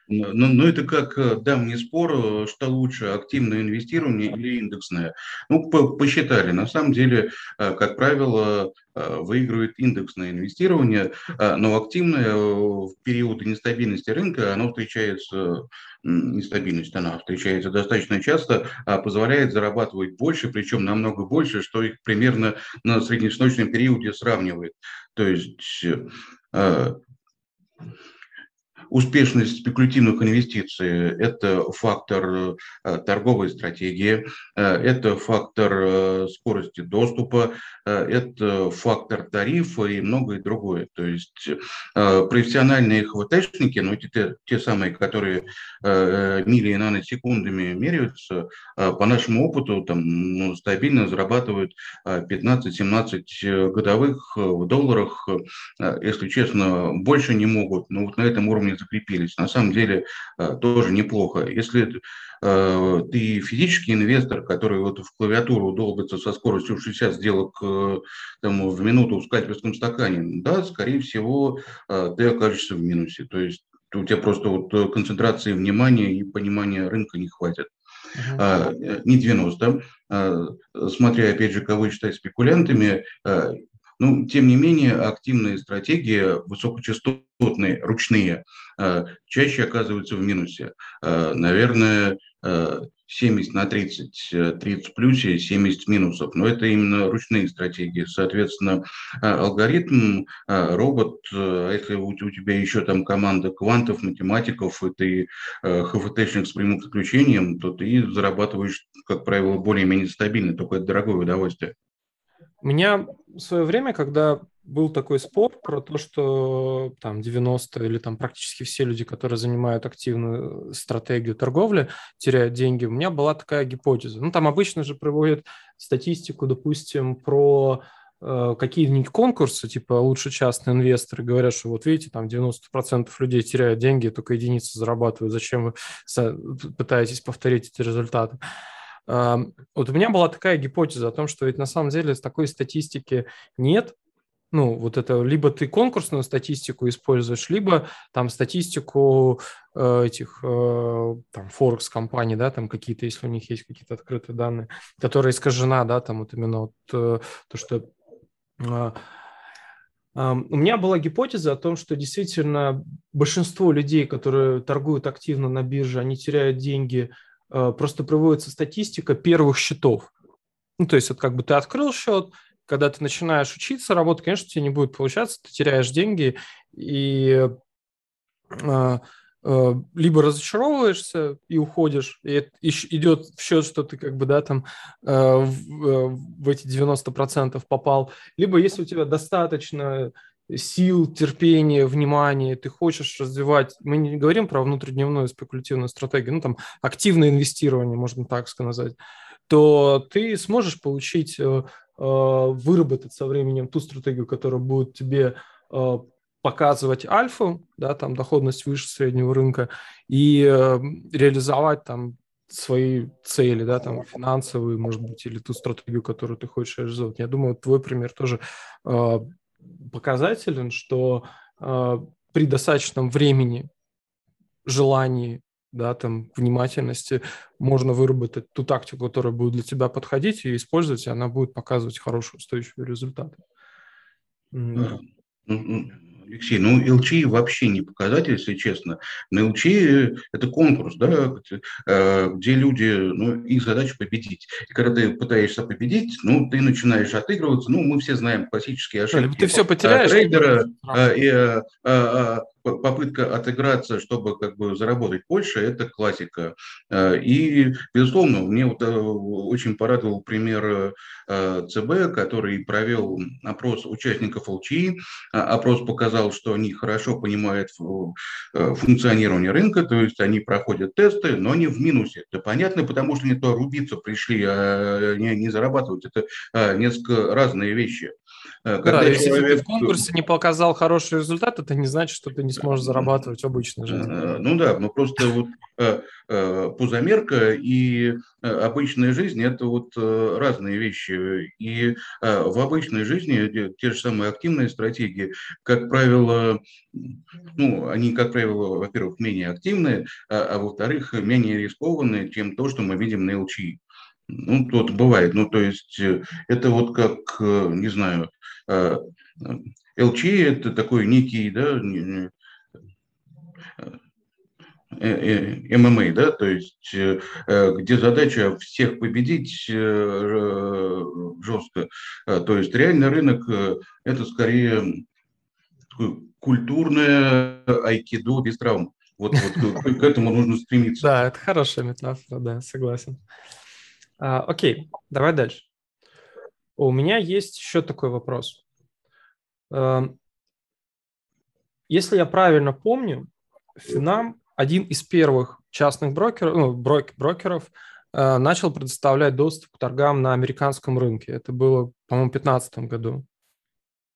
[0.08, 5.14] Ну, ну, это как э, давний спор, э, что лучше, активное инвестирование или индексное.
[5.48, 6.52] Ну, по посчитали.
[6.52, 14.54] На самом деле, э, как правило, выигрывает индексное инвестирование, но активное в периоды нестабильности рынка,
[14.54, 15.68] оно встречается,
[16.02, 22.54] нестабильность, она встречается достаточно часто, а позволяет зарабатывать больше, причем намного больше, что их примерно
[22.84, 24.72] на среднесрочном периоде сравнивает.
[25.12, 25.84] То есть
[28.90, 37.52] Успешность спекулятивных инвестиций– это фактор э, торговой стратегии, э, это фактор э, скорости доступа,
[37.84, 40.88] это фактор тарифа и многое другое.
[40.92, 41.48] То есть
[41.94, 45.44] профессиональные ХВТшники, ну, те, те самые, которые
[45.82, 55.28] мили и наносекундами меряются, по нашему опыту там, ну, стабильно зарабатывают 15-17 годовых в долларах,
[56.02, 59.36] если честно, больше не могут, но вот на этом уровне закрепились.
[59.36, 60.04] На самом деле
[60.38, 61.46] э, тоже неплохо.
[61.46, 62.00] Если
[62.42, 67.98] э, ты физический инвестор, который вот в клавиатуру долбится со скоростью 60 сделок э,
[68.42, 73.24] там, в минуту в скальперском стакане, да, скорее всего, ты окажешься в минусе.
[73.24, 77.66] То есть у тебя просто вот концентрации внимания и понимания рынка не хватит.
[78.38, 79.02] Uh-huh.
[79.04, 79.82] Не 90.
[80.88, 83.04] Смотря, опять же, кого считать спекулянтами,
[83.98, 88.44] ну, тем не менее, активные стратегии, высокочастотные, ручные,
[88.78, 90.72] э, чаще оказываются в минусе.
[91.02, 92.18] Э, наверное,
[93.06, 96.34] 70 э, на 30, 30 в плюсе, 70 минусов.
[96.34, 98.04] Но это именно ручные стратегии.
[98.04, 98.84] Соответственно,
[99.22, 105.26] алгоритм, робот, если у тебя еще там команда квантов, математиков, и ты
[105.62, 111.74] ХФТшник с прямым подключением, то ты зарабатываешь, как правило, более-менее стабильно, только это дорогое удовольствие.
[112.62, 117.98] У меня в свое время, когда был такой спор про то, что там 90 или
[117.98, 121.88] там практически все люди, которые занимают активную стратегию торговли,
[122.18, 124.20] теряют деньги, у меня была такая гипотеза.
[124.22, 125.44] Ну, там обычно же проводят
[125.76, 127.82] статистику, допустим, про
[128.20, 133.78] э, какие-нибудь конкурсы, типа лучше частные инвесторы, говорят, что вот видите, там 90% людей теряют
[133.78, 135.74] деньги, только единицы зарабатывают, зачем вы
[136.76, 138.38] пытаетесь повторить эти результаты.
[139.06, 143.26] Вот у меня была такая гипотеза о том, что ведь на самом деле такой статистики
[143.56, 143.94] нет,
[144.52, 149.40] ну, вот это либо ты конкурсную статистику используешь, либо там статистику
[149.74, 154.36] э, этих э, там Форекс компаний, да, там какие-то, если у них есть какие-то открытые
[154.36, 154.68] данные,
[155.00, 157.84] которые искажена, да, там вот именно вот э, то, что
[158.60, 158.92] э,
[160.14, 166.00] у меня была гипотеза о том, что действительно большинство людей, которые торгуют активно на бирже,
[166.00, 167.10] они теряют деньги
[167.48, 170.12] просто проводится статистика первых счетов.
[170.78, 172.30] Ну, то есть, вот как бы ты открыл счет,
[172.66, 176.36] когда ты начинаешь учиться работать, конечно, тебе не будет получаться, ты теряешь деньги
[176.74, 177.48] и
[178.50, 178.98] э,
[179.44, 184.66] э, либо разочаровываешься и уходишь, и идет в счет, что ты как бы, да, там
[185.00, 190.12] в, в эти 90% попал, либо если у тебя достаточно
[190.54, 196.56] сил, терпения, внимания, ты хочешь развивать, мы не говорим про внутридневную спекулятивную стратегию, ну там
[196.82, 198.94] активное инвестирование, можно так сказать,
[199.48, 201.62] то ты сможешь получить, э, э,
[201.98, 205.36] выработать со временем ту стратегию, которая будет тебе
[205.72, 205.98] э,
[206.42, 209.68] показывать альфу, да, там доходность выше среднего рынка,
[210.08, 210.42] и
[211.12, 216.78] реализовать там свои цели, да, там финансовые, может быть, или ту стратегию, которую ты хочешь
[216.78, 217.18] реализовать.
[217.18, 218.38] Я думаю, твой пример тоже
[219.92, 221.26] показателен, что
[221.60, 221.98] э,
[222.32, 223.68] при достаточном времени,
[224.64, 225.40] желании,
[225.72, 227.22] да, там, внимательности
[227.58, 231.98] можно выработать ту тактику, которая будет для тебя подходить и использовать, и она будет показывать
[231.98, 233.36] хорошие устойчивые результаты.
[236.26, 238.98] Алексей, ну LG вообще не показатель, если честно.
[239.30, 241.34] На LG это конкурс, да,
[241.86, 244.48] э, где люди, ну, их задача победить.
[244.68, 249.38] И когда ты пытаешься победить, ну, ты начинаешь отыгрываться, ну, мы все знаем классические ошибки.
[249.38, 250.10] Ты все потеряешь.
[250.10, 250.66] Трейдера,
[251.16, 251.60] и,
[252.74, 256.54] попытка отыграться, чтобы как бы заработать больше, это классика.
[256.90, 260.94] Э, и, безусловно, мне вот э, очень порадовал пример
[261.28, 264.98] э, ЦБ, который провел опрос участников ЛЧИ.
[265.32, 267.70] Опрос показал, что они хорошо понимают
[268.52, 272.24] функционирование рынка, то есть они проходят тесты, но они в минусе.
[272.30, 276.06] Это понятно, потому что они то рубиться пришли, а не, не зарабатывать.
[276.06, 276.26] Это
[276.76, 278.12] несколько разные вещи.
[278.66, 279.20] Когда да, человек...
[279.20, 282.84] если ты в конкурсе не показал хороший результат, это не значит, что ты не сможешь
[282.84, 284.12] зарабатывать в обычной жизни.
[284.12, 285.46] Э, ну да, ну просто вот
[285.78, 291.52] э, э, пузомерка и обычная жизнь– это вот разные вещи.
[291.60, 296.60] И в обычной жизни те же самые активные стратегии, как правило,
[297.56, 302.82] ну, они, как правило, во-первых, менее активные, а, а во-вторых, менее рискованные, чем то, что
[302.82, 303.78] мы видим на LCI.
[304.28, 305.34] Ну, тут бывает.
[305.34, 306.00] Ну, то есть
[306.48, 308.30] это вот как, не знаю,
[308.68, 309.12] LCI–
[309.98, 311.80] это такой некий, да,
[314.98, 321.88] Э, э, ММА, да, то есть э, где задача всех победить жестко.
[322.24, 323.44] То есть реальный рынок–
[324.04, 325.04] это скорее
[326.38, 328.92] культурное айкидо без травм.
[329.18, 331.02] Вот, вот к, к этому нужно стремиться.
[331.02, 333.18] Да, это хорошая метафора, да, согласен.
[334.18, 335.64] А, окей, давай дальше.
[336.76, 338.64] У меня есть еще такой вопрос.
[339.70, 340.18] Эм,
[341.88, 343.26] если я правильно помню,
[343.78, 347.70] Финам один из первых частных брокеров, ну, брок, брокеров
[348.12, 351.32] э, начал предоставлять доступ к торгам на американском рынке.
[351.32, 353.24] Это было, по-моему, в 2015 году.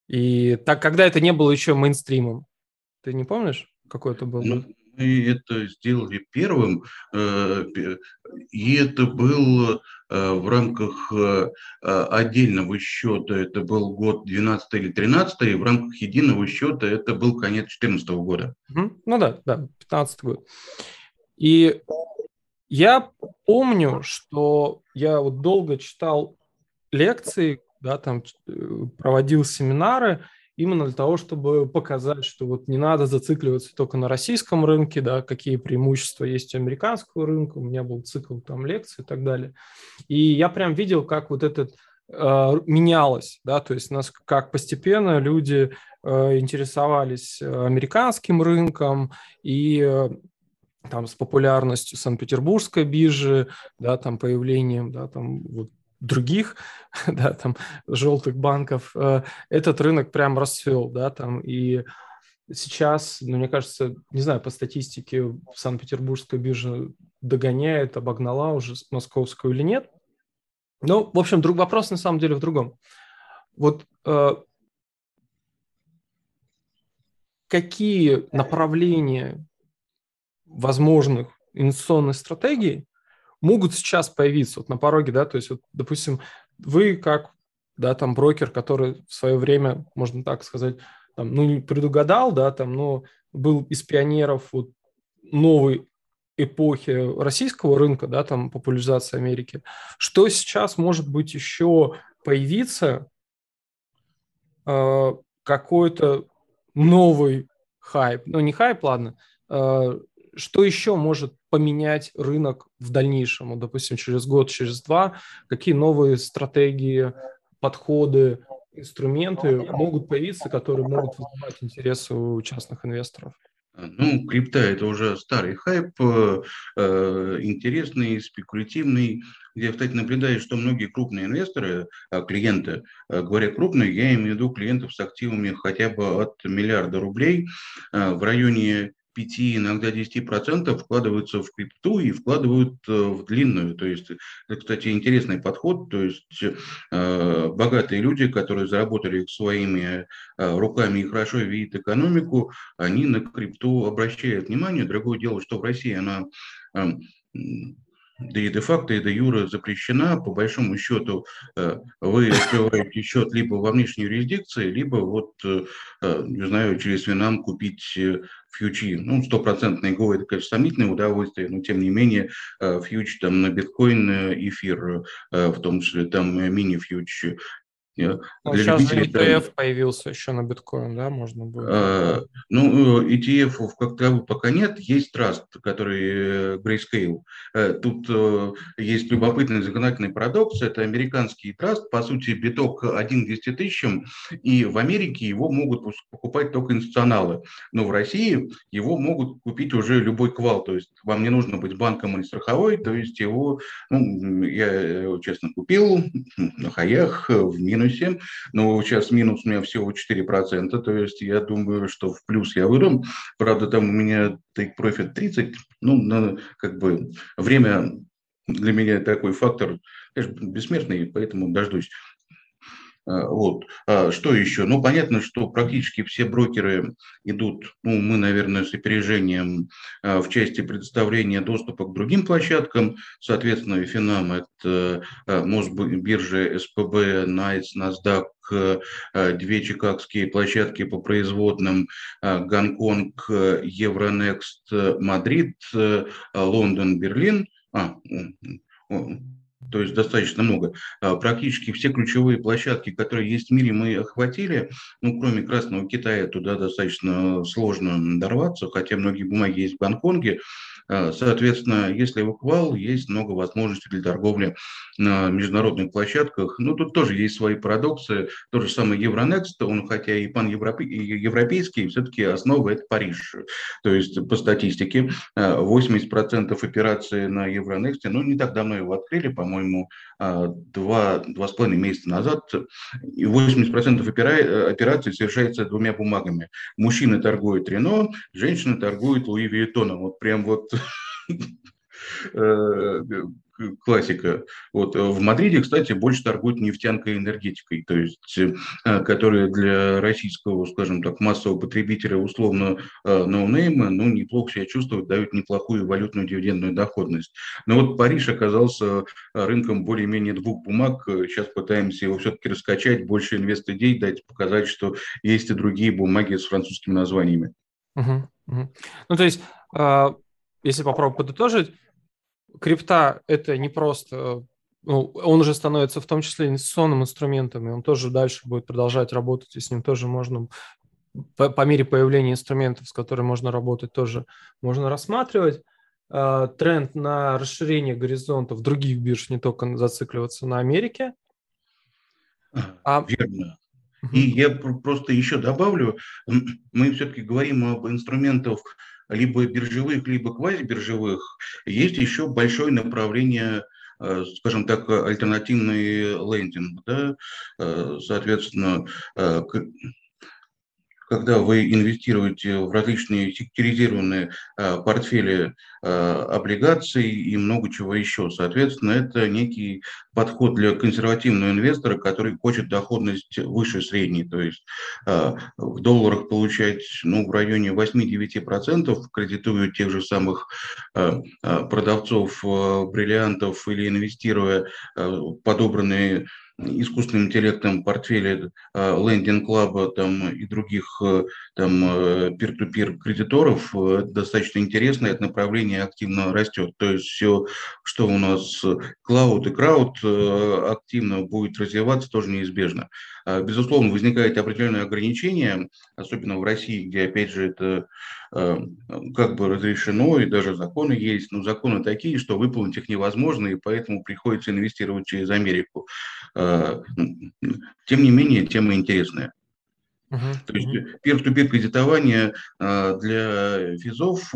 [0.09, 2.47] И так, когда это не было еще мейнстримом.
[3.03, 4.43] Ты не помнишь, какой это был?
[4.43, 4.65] Ну,
[5.01, 7.65] мы это сделали первым, э,
[8.51, 11.51] и это был э, в рамках э,
[11.83, 17.39] отдельного счета, это был год 12 или 13, и в рамках единого счета это был
[17.39, 18.55] конец 2014 года.
[18.69, 20.47] Ну да, да, 15 год.
[21.37, 21.81] И
[22.69, 23.11] я
[23.47, 26.37] помню, что я вот долго читал
[26.93, 28.23] лекции, да, там
[28.99, 30.25] проводил семинары,
[30.61, 35.23] именно для того, чтобы показать, что вот не надо зацикливаться только на российском рынке, да,
[35.23, 39.55] какие преимущества есть у американского рынка, у меня был цикл там лекций и так далее.
[40.09, 41.75] И я прям видел, как вот этот
[42.09, 45.71] э, менялось, да, то есть нас как постепенно люди
[46.03, 50.11] э, интересовались американским рынком и э,
[50.91, 56.57] там с популярностью Санкт-Петербургской биржи, да, там появлением, да, там вот других,
[57.07, 61.85] да, там, желтых банков, э, этот рынок прям расцвел, да, там, и
[62.53, 66.89] сейчас, ну, мне кажется, не знаю, по статистике Санкт-Петербургская биржа
[67.21, 69.91] догоняет, обогнала уже московскую или нет.
[70.83, 72.77] Ну, в общем, друг, вопрос на самом деле в другом.
[73.57, 74.31] Вот э,
[77.49, 79.45] какие направления
[80.47, 82.87] возможных инвестиционных стратегий
[83.41, 86.21] могут сейчас появиться вот на пороге, да, то есть, вот, допустим,
[86.59, 87.31] вы как,
[87.77, 90.77] да, там брокер, который в свое время, можно так сказать,
[91.17, 94.71] там, ну, не предугадал, да, там, но был из пионеров вот
[95.23, 95.87] новой
[96.37, 99.63] эпохи российского рынка, да, там, популяризации Америки,
[99.99, 103.11] что сейчас может быть еще появиться
[104.67, 106.27] э, какой-то
[106.75, 107.49] новый
[107.79, 109.17] хайп, ну, не хайп, ладно,
[109.49, 110.01] э,
[110.35, 115.17] что еще может поменять рынок в дальнейшем, допустим, через год, через два,
[115.49, 117.13] какие новые стратегии,
[117.61, 123.35] подходы, инструменты могут появиться, которые могут вызывать интерес у частных инвесторов?
[123.77, 126.43] Ну, крипта– это уже старый хайп, э,
[126.77, 129.23] э, интересный, спекулятивный.
[129.55, 134.35] Я, кстати, наблюдаю, что многие крупные инвесторы, э, клиенты, э, говоря крупные, я имею в
[134.35, 137.49] виду клиентов с активами хотя бы от миллиарда рублей
[137.93, 143.75] э, в районе 5, иногда 10% вкладываются в крипту и вкладывают э, в длинную.
[143.75, 144.11] То есть,
[144.49, 145.91] это, кстати, интересный подход.
[145.91, 150.07] То есть, э, богатые люди, которые заработали своими
[150.39, 154.85] э, руками и хорошо видят экономику, они на крипту обращают внимание.
[154.85, 156.25] Другое дело, что в России она
[156.75, 157.03] эм,
[158.21, 160.17] да и де-факто, и де-юре запрещена.
[160.17, 165.65] По большому счету э, вы открываете счет либо во внешней юрисдикции, либо вот, э,
[166.03, 167.99] э, не знаю, через Винам купить
[168.53, 168.97] фьючи.
[168.97, 172.31] Ну, стопроцентный го– это, конечно, сомнительное удовольствие, но, тем не менее,
[172.61, 174.11] фьюч там на биткоин,
[174.49, 177.37] эфир, в том числе там мини-фьюч
[178.09, 181.69] ну, сейчас же ETF да, появился еще на биткоин, да, можно будет?
[181.71, 187.19] А, ну, ETF как таковых пока нет, есть траст, который э, Grayscale.
[187.55, 193.53] Э, тут э, есть любопытный законодательный парадокс, это американский траст, по сути, биток один 200
[193.53, 194.05] тысячам,
[194.43, 200.01] и в Америке его могут покупать только институционалы, но в России его могут купить уже
[200.01, 203.61] любой квал, то есть вам не нужно быть банком или страховой, то есть его,
[203.91, 206.05] ну, я честно купил
[206.37, 208.21] на хаях в минус минусе,
[208.53, 212.67] но сейчас минус у меня всего 4%, то есть я думаю, что в плюс я
[212.67, 213.05] выйду.
[213.39, 217.93] Правда, там у меня take profit 30, ну, на, как бы время
[218.47, 219.79] для меня такой фактор,
[220.15, 221.91] конечно, бессмертный, поэтому дождусь.
[223.07, 223.65] А, вот.
[223.87, 224.65] А что еще?
[224.65, 229.69] Ну, понятно, что практически все брокеры идут, ну, мы, наверное, с опережением
[230.03, 232.97] а, в части предоставления доступа к другим площадкам.
[233.21, 238.81] Соответственно, Финам– это Мосбиржа, СПБ, НАЙЦ, NASDAQ,
[239.13, 241.89] две чикагские площадки по производным,
[242.21, 245.55] Гонконг, Euronext, Мадрид,
[246.35, 247.47] Лондон, Берлин.
[247.73, 247.95] А,
[249.71, 250.73] то есть достаточно много.
[251.01, 254.71] А, практически все ключевые площадки, которые есть в мире, мы охватили.
[255.01, 260.41] Ну, кроме Красного Китая, туда достаточно сложно дорваться, хотя многие бумаги есть в Гонконге.
[260.91, 264.57] Соответственно, если вы квал, есть много возможностей для торговли
[264.99, 266.59] на международных площадках.
[266.59, 268.29] Ну, тут тоже есть свои парадоксы.
[268.51, 273.37] Тот же самый Евронекст, он хотя и паневропейский, все-таки основа– это Париж.
[273.85, 279.89] То есть, по статистике, 80% операций на Евронексте, ну, не так давно его открыли, по-моему,
[280.19, 282.53] два, два с половиной месяца назад,
[283.15, 286.49] и 80% операций совершается двумя бумагами.
[286.77, 290.01] Мужчины торгуют Рено, женщины торгуют Луи Виеттоном.
[290.01, 290.69] Вот прям вот
[293.85, 294.45] классика.
[294.73, 294.97] Вот.
[294.97, 300.65] Э, в Мадриде, кстати, больше торгуют нефтянкой и энергетикой, то есть, э, которые для российского,
[300.67, 306.73] скажем так, массового потребителя условно э, ноунейма, ну, неплохо себя чувствуют, дают неплохую валютную дивидендную
[306.73, 307.35] доходность.
[307.67, 311.03] Но вот Париж оказался рынком более-менее двух бумаг.
[311.07, 316.47] Сейчас пытаемся его все-таки раскачать, больше инвест-идей дать, показать, что есть и другие бумаги с
[316.47, 317.53] французскими названиями.
[317.97, 318.73] Угу, угу.
[319.09, 319.43] Ну, то есть,
[320.63, 321.75] если попробовать подытожить,
[322.61, 324.45] крипта– это не просто
[324.83, 329.13] ну, он уже становится в том числе инвестиционным инструментом, и он тоже дальше будет продолжать
[329.13, 330.49] работать, и с ним тоже можно
[331.37, 334.27] по, по мере появления инструментов, с которыми можно работать, тоже
[334.63, 335.63] можно рассматривать.
[336.09, 341.13] Э, тренд на расширение горизонтов других бирж, не только зацикливаться на Америке.
[342.85, 343.05] А...
[343.07, 343.59] Верно.
[344.13, 348.61] И я просто еще добавлю, мы все-таки говорим об инструментах
[349.11, 353.65] либо биржевых, либо квазибиржевых, есть еще большое направление
[353.99, 356.83] э, скажем так, альтернативный лендинг.
[356.87, 357.17] Да?
[357.59, 359.43] Э, соответственно, э,
[361.11, 368.31] когда вы инвестируете в различные секторизированные э, портфели э, облигаций и много чего еще.
[368.31, 369.83] Соответственно, это некий
[370.15, 374.65] подход для консервативного инвестора, который хочет доходность выше средней, то есть
[375.07, 380.47] э, в долларах получать ну, в районе 8-9%, кредитуя тех же самых
[381.43, 384.67] продавцов бриллиантов или инвестируя
[385.43, 386.27] подобранные
[386.67, 393.75] искусственным интеллектом портфели Lending Club там, и других э, там, peer-to-peer кредиторов
[394.13, 396.75] достаточно интересно, это направление активно растет.
[396.77, 397.47] То есть все,
[397.83, 398.65] что у нас
[399.03, 402.89] клауд и крауд э, активно будет развиваться, тоже неизбежно.
[403.25, 407.87] А, безусловно, возникают определенные ограничения, особенно в России, где, опять же, это
[408.35, 408.59] э,
[409.15, 413.57] как бы разрешено, и даже законы есть, но законы такие, что выполнить их невозможно, и
[413.57, 415.87] поэтому приходится инвестировать через Америку.
[416.35, 416.83] А,
[417.87, 419.33] тем не менее, тема интересная.
[420.11, 420.35] Uh-huh.
[420.45, 420.69] То есть
[421.07, 424.33] peer-to-peer кредитование а, для физов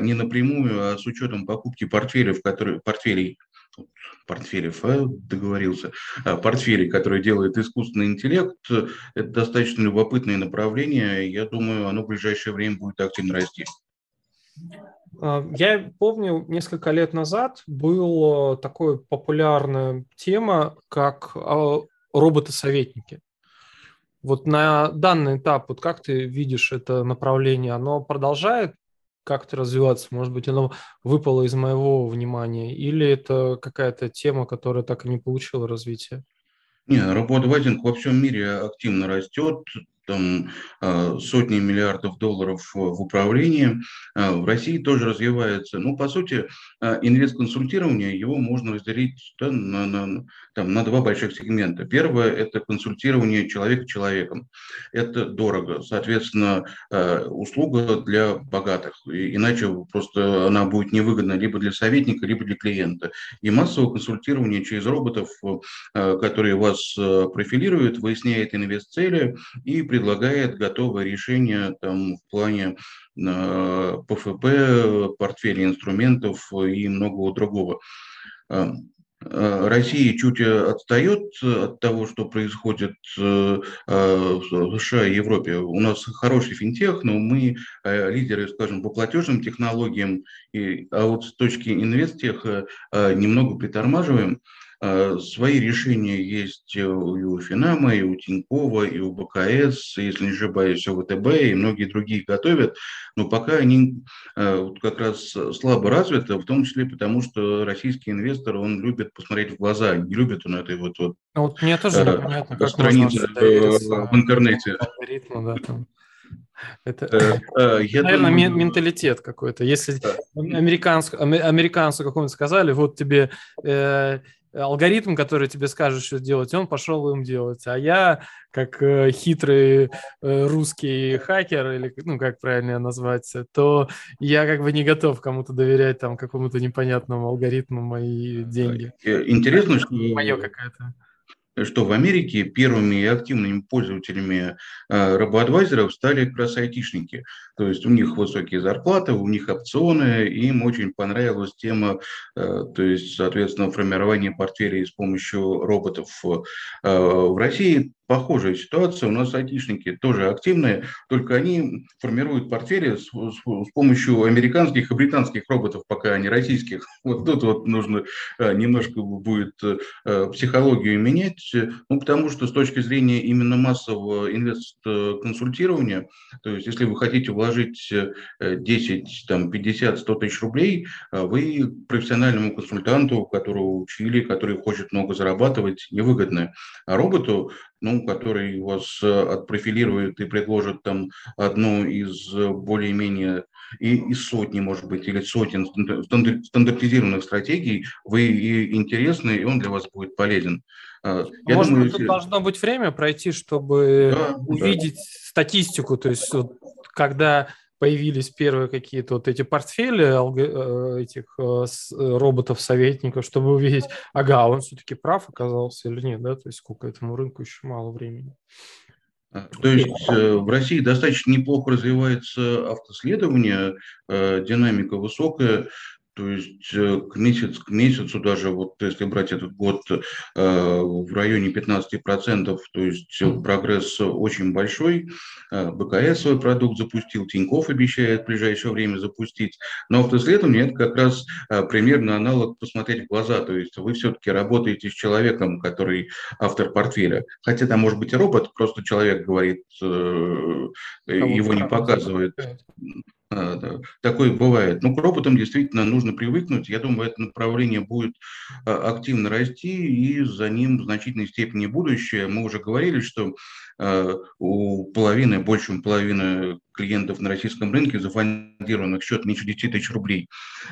[0.00, 3.38] не напрямую, а с учетом покупки портфелей, которые, портфелей
[4.26, 5.92] портфеле файл договорился,
[6.24, 8.56] а, портфели, которые делает искусственный интеллект,
[9.14, 11.30] это достаточно любопытное направление.
[11.30, 13.64] Я думаю, оно в ближайшее время будет активно расти.
[15.20, 23.20] А, я помню, несколько лет назад была такая популярная тема, как а, роботы-советники.
[24.22, 28.74] Вот на данный этап, вот как ты видишь это направление, оно продолжает
[29.24, 30.08] как-то развиваться?
[30.10, 32.74] Может быть, оно выпало из моего внимания?
[32.74, 36.24] Или это какая-то тема, которая так и не получила развития?
[36.86, 39.64] Не, роботвайзинг во всем мире активно растет
[40.06, 43.76] там а, сотни миллиардов долларов в управлении.
[44.14, 45.78] А, в России тоже развивается.
[45.78, 46.46] Ну, по сути,
[46.80, 51.84] а, инвест-консультирование, его можно разделить да, на, на, там, на два больших сегмента.
[51.84, 54.48] Первое– это консультирование человека человеком.
[54.92, 55.82] Это дорого.
[55.82, 58.94] Соответственно, услуга для богатых.
[59.06, 63.10] Иначе просто она будет невыгодна либо для советника, либо для клиента.
[63.42, 65.28] И массовое консультирование через роботов,
[65.94, 72.76] которые вас профилируют, выясняет инвест-цели и предлагает готовое решение там, в плане
[73.16, 77.80] э, ПФП, портфеля инструментов и многого другого.
[78.50, 78.72] Э,
[79.24, 85.56] э, Россия чуть отстает от того, что происходит в США и Европе.
[85.56, 91.70] У нас хороший финтех, но мы лидеры, скажем, по платежным технологиям, а вот с точки
[91.70, 94.40] инвестеха немного притормаживаем.
[94.80, 100.30] А, свои решения есть и у Финама, и у Тинькова, и у БКС, если не
[100.32, 102.76] ошибаюсь, у ВТБ, и многие другие готовят,
[103.16, 104.02] но пока они
[104.36, 109.14] а, вот как раз слабо развиты, в том числе потому, что российский инвестор, он любит
[109.14, 112.68] посмотреть в глаза, не любит он этой вот, вот, а вот мне тоже непонятно, как
[112.68, 114.76] страницы в интернете.
[114.78, 115.86] Алгоритму, да, там.
[116.84, 118.56] Это, э, э, я наверное, думаю...
[118.56, 119.64] менталитет какой-то.
[119.64, 120.00] Если
[120.34, 123.30] американцу, американцу какому-то сказали, вот тебе
[123.62, 124.20] э,
[124.56, 127.66] алгоритм, который тебе скажет, что делать, он пошел им делать.
[127.66, 129.90] А я, как э, хитрый
[130.22, 133.88] э, русский хакер, или, ну, как правильно назвать, то
[134.18, 138.92] я как бы не готов кому-то доверять там какому-то непонятному алгоритму мои деньги.
[139.04, 139.94] Э, интересно, что...
[139.94, 140.94] Мое какая-то
[141.64, 144.56] что в Америке первыми и активными пользователями
[144.88, 147.24] э, робоадвайзеров стали как раз айтишники.
[147.56, 151.98] То есть у них высокие зарплаты, у них опционы, им очень понравилась тема,
[152.36, 156.08] э, то есть, соответственно, формирование портфелей с помощью роботов.
[156.24, 156.38] Э,
[156.82, 159.08] в России похожая ситуация.
[159.08, 164.94] У нас айтишники тоже активные, только они формируют портфели с, с, с помощью американских и
[164.94, 166.86] британских роботов, пока не российских.
[167.06, 168.04] Вот тут вот нужно
[168.38, 171.52] э, немножко будет э, психологию менять,
[171.88, 176.08] ну, потому что с точки зрения именно массового инвест-консультирования,
[176.42, 177.92] то есть если вы хотите вложить
[178.40, 185.14] 10, там, 50, 100 тысяч рублей, э, вы профессиональному консультанту, которого учили, который хочет много
[185.14, 186.52] зарабатывать, невыгодны.
[186.86, 193.44] А роботу ну, который вас э, отпрофилирует и предложит там одну из э, более-менее
[193.80, 199.70] и из сотни, может быть, или сотен стандартизированных стратегий, вы и интересны, и он для
[199.70, 200.62] вас будет полезен.
[201.02, 205.02] А, я может думаю, быть, должно быть время пройти, чтобы да, увидеть да.
[205.30, 206.58] статистику, то есть вот,
[206.94, 207.48] когда
[207.78, 214.60] появились первые какие-то вот эти портфели э, этих э, э, роботов-советников, чтобы увидеть, ага, он
[214.60, 218.34] все-таки прав оказался или нет, да, то есть сколько этому рынку еще мало времени.
[219.32, 223.74] А, то есть в России достаточно неплохо развивается автоследование,
[224.08, 225.68] динамика высокая,
[226.16, 230.00] то есть э, к, месяц, к месяцу даже, вот если брать этот год э,
[230.34, 235.10] в районе 15%, то есть прогресс очень большой.
[235.52, 239.58] Э, БКС свой продукт запустил, Тиньков обещает в ближайшее время запустить.
[239.90, 241.26] Но автоисследование– это как раз
[241.68, 243.40] примерно аналог посмотреть в глаза.
[243.40, 246.08] То есть вы все-таки работаете с человеком, который
[246.38, 247.24] автор портфеля.
[247.42, 252.34] Хотя там может быть и робот, просто человек говорит, его не показывает.
[253.28, 253.60] А,
[254.02, 254.82] такое бывает.
[254.82, 256.68] Но ну, к роботам действительно нужно привыкнуть.
[256.68, 258.14] Я думаю, это направление будет
[258.64, 262.28] а, активно расти, и за ним в значительной степени будущее.
[262.28, 263.34] Мы уже говорили, что
[263.78, 270.28] а, у половины, больше половины клиентов на российском рынке зафондированных счет меньше 10 тысяч рублей.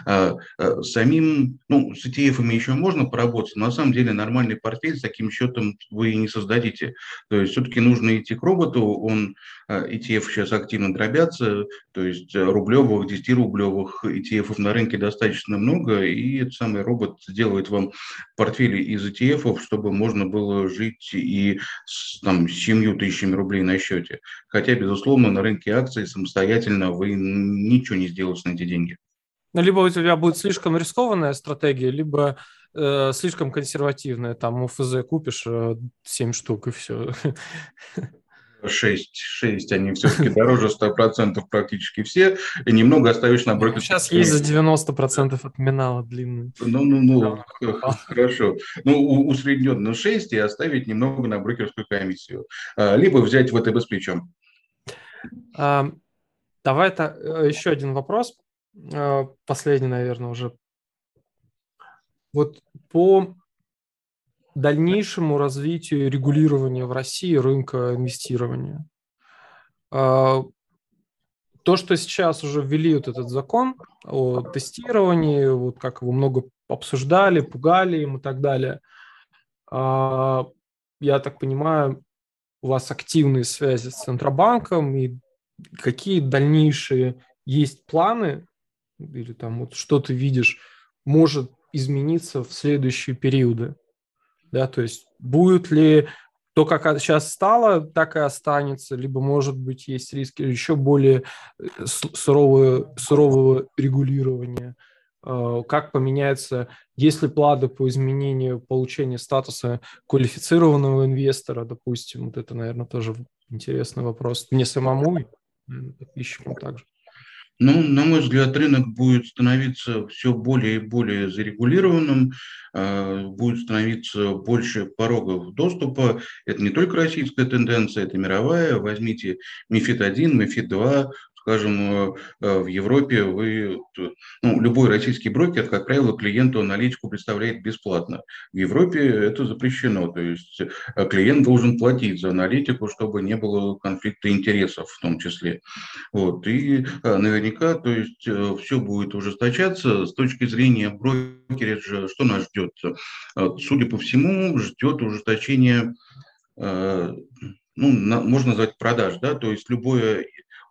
[0.06, 4.96] А, а, самим, ну, с ETF еще можно поработать, но на самом деле нормальный портфель
[4.96, 6.94] с таким счетом вы не создадите.
[7.28, 9.34] То есть все-таки нужно идти к роботу, он,
[9.70, 16.54] ETF сейчас активно дробятся, то есть рублевых, 10-рублевых ETF на рынке достаточно много, и этот
[16.54, 17.92] самый робот сделает вам
[18.36, 23.78] портфели из ETF, чтобы можно было жить и с, там, с 7 тысячами рублей на
[23.78, 24.20] счете.
[24.48, 28.96] Хотя, безусловно, на рынке акций самостоятельно вы ничего не сделаете на эти деньги.
[29.52, 32.36] Ну, либо у тебя будет слишком рискованная стратегия, либо
[32.74, 34.34] э, слишком консервативная.
[34.34, 37.12] Там у ФЗ купишь э, 7 штук и все.
[38.66, 43.98] 6, 6, они все-таки дороже 100% практически все, и немного оставишь на брокерском.
[43.98, 46.52] Сейчас есть за 90% отминала длинную.
[46.60, 47.70] Ну, ну, ну,
[48.06, 48.56] хорошо.
[48.84, 52.46] Ну, усредненно 6 и оставить немного на брокерскую комиссию.
[52.76, 54.32] А, либо взять ВТБ с плечом.
[56.64, 58.38] Давай это э, еще один вопрос.
[58.94, 60.56] А, последний, наверное, уже.
[62.32, 62.60] Вот
[62.90, 63.36] по
[64.54, 68.86] дальнейшему развитию регулирования в России рынка инвестирования.
[69.92, 70.42] А,
[71.64, 77.40] то, что сейчас уже ввели вот этот закон о тестировании, вот как его много обсуждали,
[77.40, 78.80] пугали им и так далее,
[79.70, 80.46] а,
[81.00, 82.02] я так понимаю,
[82.64, 85.18] у вас активные связи с Центробанком и
[85.78, 88.46] какие дальнейшие есть планы
[88.98, 90.58] или там вот что ты видишь
[91.04, 93.74] может измениться в следующие периоды?
[94.54, 96.06] да, то есть будет ли
[96.54, 101.24] то, как сейчас стало, так и останется, либо, может быть, есть риски еще более
[101.58, 104.76] э, сурового, сурового регулирования,
[105.24, 112.86] как поменяется, есть ли планы по изменению получения статуса квалифицированного инвестора, допустим, вот это, наверное,
[112.86, 113.14] тоже
[113.48, 115.26] интересный вопрос, мне самому и
[115.98, 116.84] подписчикам также.
[117.60, 122.32] Ну, на мой взгляд, рынок будет становиться все более и более зарегулированным,
[122.74, 126.20] а, будет становиться больше порогов доступа.
[126.46, 128.78] Это не только российская тенденция, это мировая.
[128.78, 129.38] Возьмите
[129.70, 131.10] МИФИД-1, МИФИД-2,
[131.44, 133.78] скажем, в Европе вы,
[134.42, 138.22] ну, любой российский брокер, как правило, клиенту аналитику представляет бесплатно.
[138.54, 140.62] В Европе это запрещено, то есть
[141.10, 145.60] клиент должен платить за аналитику, чтобы не было конфликта интересов в том числе.
[146.14, 146.46] Вот.
[146.46, 152.72] И наверняка, то есть все будет ужесточаться с точки зрения брокериджа, что нас ждет?
[153.60, 155.92] Судя по всему, ждет ужесточение
[157.76, 157.90] ну,
[158.20, 160.24] можно назвать продаж, да, то есть любое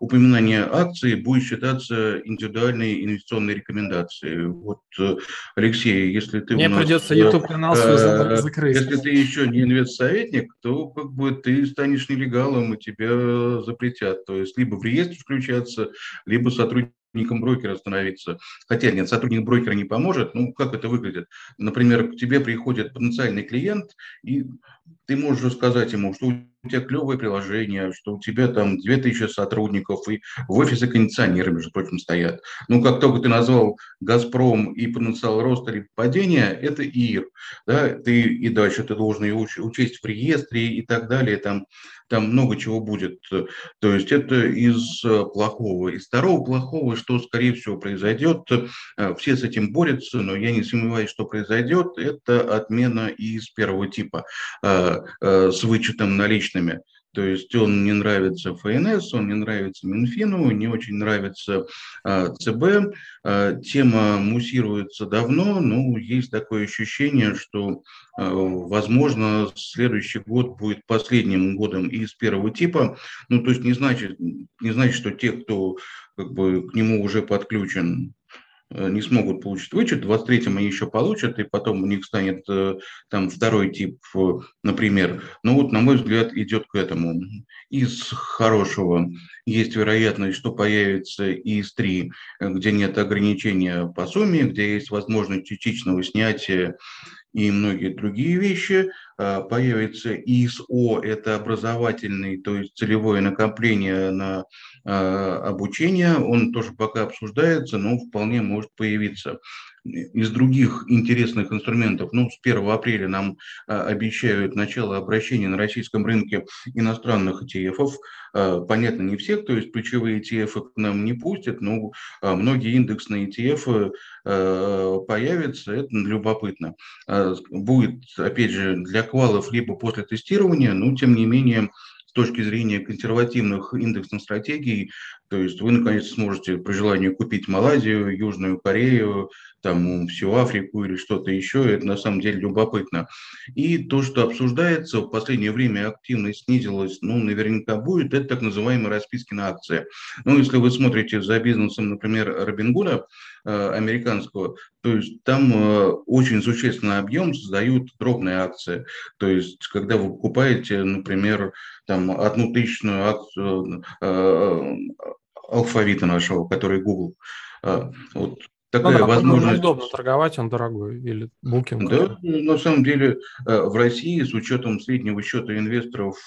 [0.03, 4.47] упоминание акции будет считаться индивидуальной инвестиционной рекомендацией.
[4.47, 5.15] Вот, э,
[5.55, 8.75] Алексей, если ты Мне нас, придется YouTube-канал э, закрыть.
[8.75, 14.25] Если ты еще не инвестсоветник, то как бы ты станешь нелегалом и тебя запретят.
[14.25, 15.91] То есть либо в реестр включаться,
[16.25, 18.39] либо сотрудником брокера становиться.
[18.67, 20.35] Хотя нет, сотрудник брокера не поможет.
[20.35, 21.27] Ну, как это выглядит?
[21.57, 23.91] Например, к тебе приходит потенциальный клиент,
[24.21, 24.43] и
[25.05, 26.27] ты можешь сказать ему, что
[26.63, 31.71] у тебя клевое приложение, что у тебя там 2000 сотрудников, и в офисе кондиционеры, между
[31.71, 32.41] прочим, стоят.
[32.69, 37.25] Ну, как только ты назвал «Газпром» и потенциал роста или падения, это ИР.
[37.67, 37.89] Да?
[37.89, 41.37] Ты и дальше ты должен ее учесть в реестре и так далее.
[41.37, 41.65] Там,
[42.07, 43.19] там много чего будет.
[43.29, 45.89] То есть это из плохого.
[45.89, 48.49] Из второго плохого, что, скорее всего, произойдет,
[48.97, 53.87] э, все с этим борются, но я не сомневаюсь, что произойдет, это отмена из первого
[53.87, 54.25] типа
[54.95, 56.81] э, э, с вычетом наличных различными.
[57.13, 61.67] То есть он не нравится ФНС, он не нравится Минфину, не очень нравится
[62.03, 62.95] а, ЦБ.
[63.23, 67.83] А, тема муссируется давно, но есть такое ощущение, что,
[68.17, 72.97] а, возможно, следующий год будет последним годом из первого типа.
[73.29, 75.77] Ну, то есть не значит, не значит что те, кто
[76.17, 78.22] как бы, к нему уже подключен, Э,
[78.74, 82.76] не смогут получить вычет, в 23-м они еще получат, и потом у них станет э,
[83.09, 84.19] там второй тип, э,
[84.63, 85.24] например.
[85.43, 87.21] Но вот, на мой взгляд, идет к этому.
[87.69, 89.09] Из хорошего
[89.45, 92.09] есть вероятность, что появится ИС-3,
[92.39, 96.78] где нет ограничения по сумме, где есть возможность частичного снятия
[97.34, 98.91] и многие другие вещи.
[99.17, 104.45] Появится ИСО, это образовательный, то есть целевое накопление на
[104.86, 109.39] а, обучения, он тоже пока обсуждается, но вполне может появиться.
[109.86, 116.05] Из других интересных инструментов, ну, с 1 апреля нам а, обещают начало обращения на российском
[116.05, 117.89] рынке иностранных ETF.
[118.34, 123.27] А, понятно, не всех, то есть ключевые ETF к нам не пустят, но многие индексные
[123.27, 123.91] ETF
[125.05, 126.75] появятся, это любопытно.
[127.49, 131.69] Будет, опять же, для квалов либо после тестирования, но тем не менее
[132.05, 134.91] с точки зрения консервативных индексных стратегий,
[135.34, 139.31] то есть вы наконец сможете при желании купить Малайзию, Южную Корею,
[139.63, 143.07] там всю Африку или что-то еще, это на самом деле любопытно.
[143.55, 148.89] И то, что обсуждается, в последнее время активность снизилась, ну, наверняка будет, это так называемые
[148.89, 149.88] расписки на акции.
[150.23, 153.07] Ну, если вы смотрите за бизнесом, например, Робингуда,
[153.45, 158.86] э, американского, то есть там э, очень существенный объем создают дробные акции.
[159.17, 161.53] То есть, когда вы покупаете, например,
[161.88, 164.75] там одну тысячную акцию э,
[165.47, 167.15] алфавита нашего, который Google.
[168.13, 168.39] Вот
[168.73, 169.59] такая ну, да, возможность.
[169.59, 171.89] Удобно торговать, он дорогой или букинг.
[171.89, 176.17] Да, на самом деле э, в России с учетом среднего счета инвесторов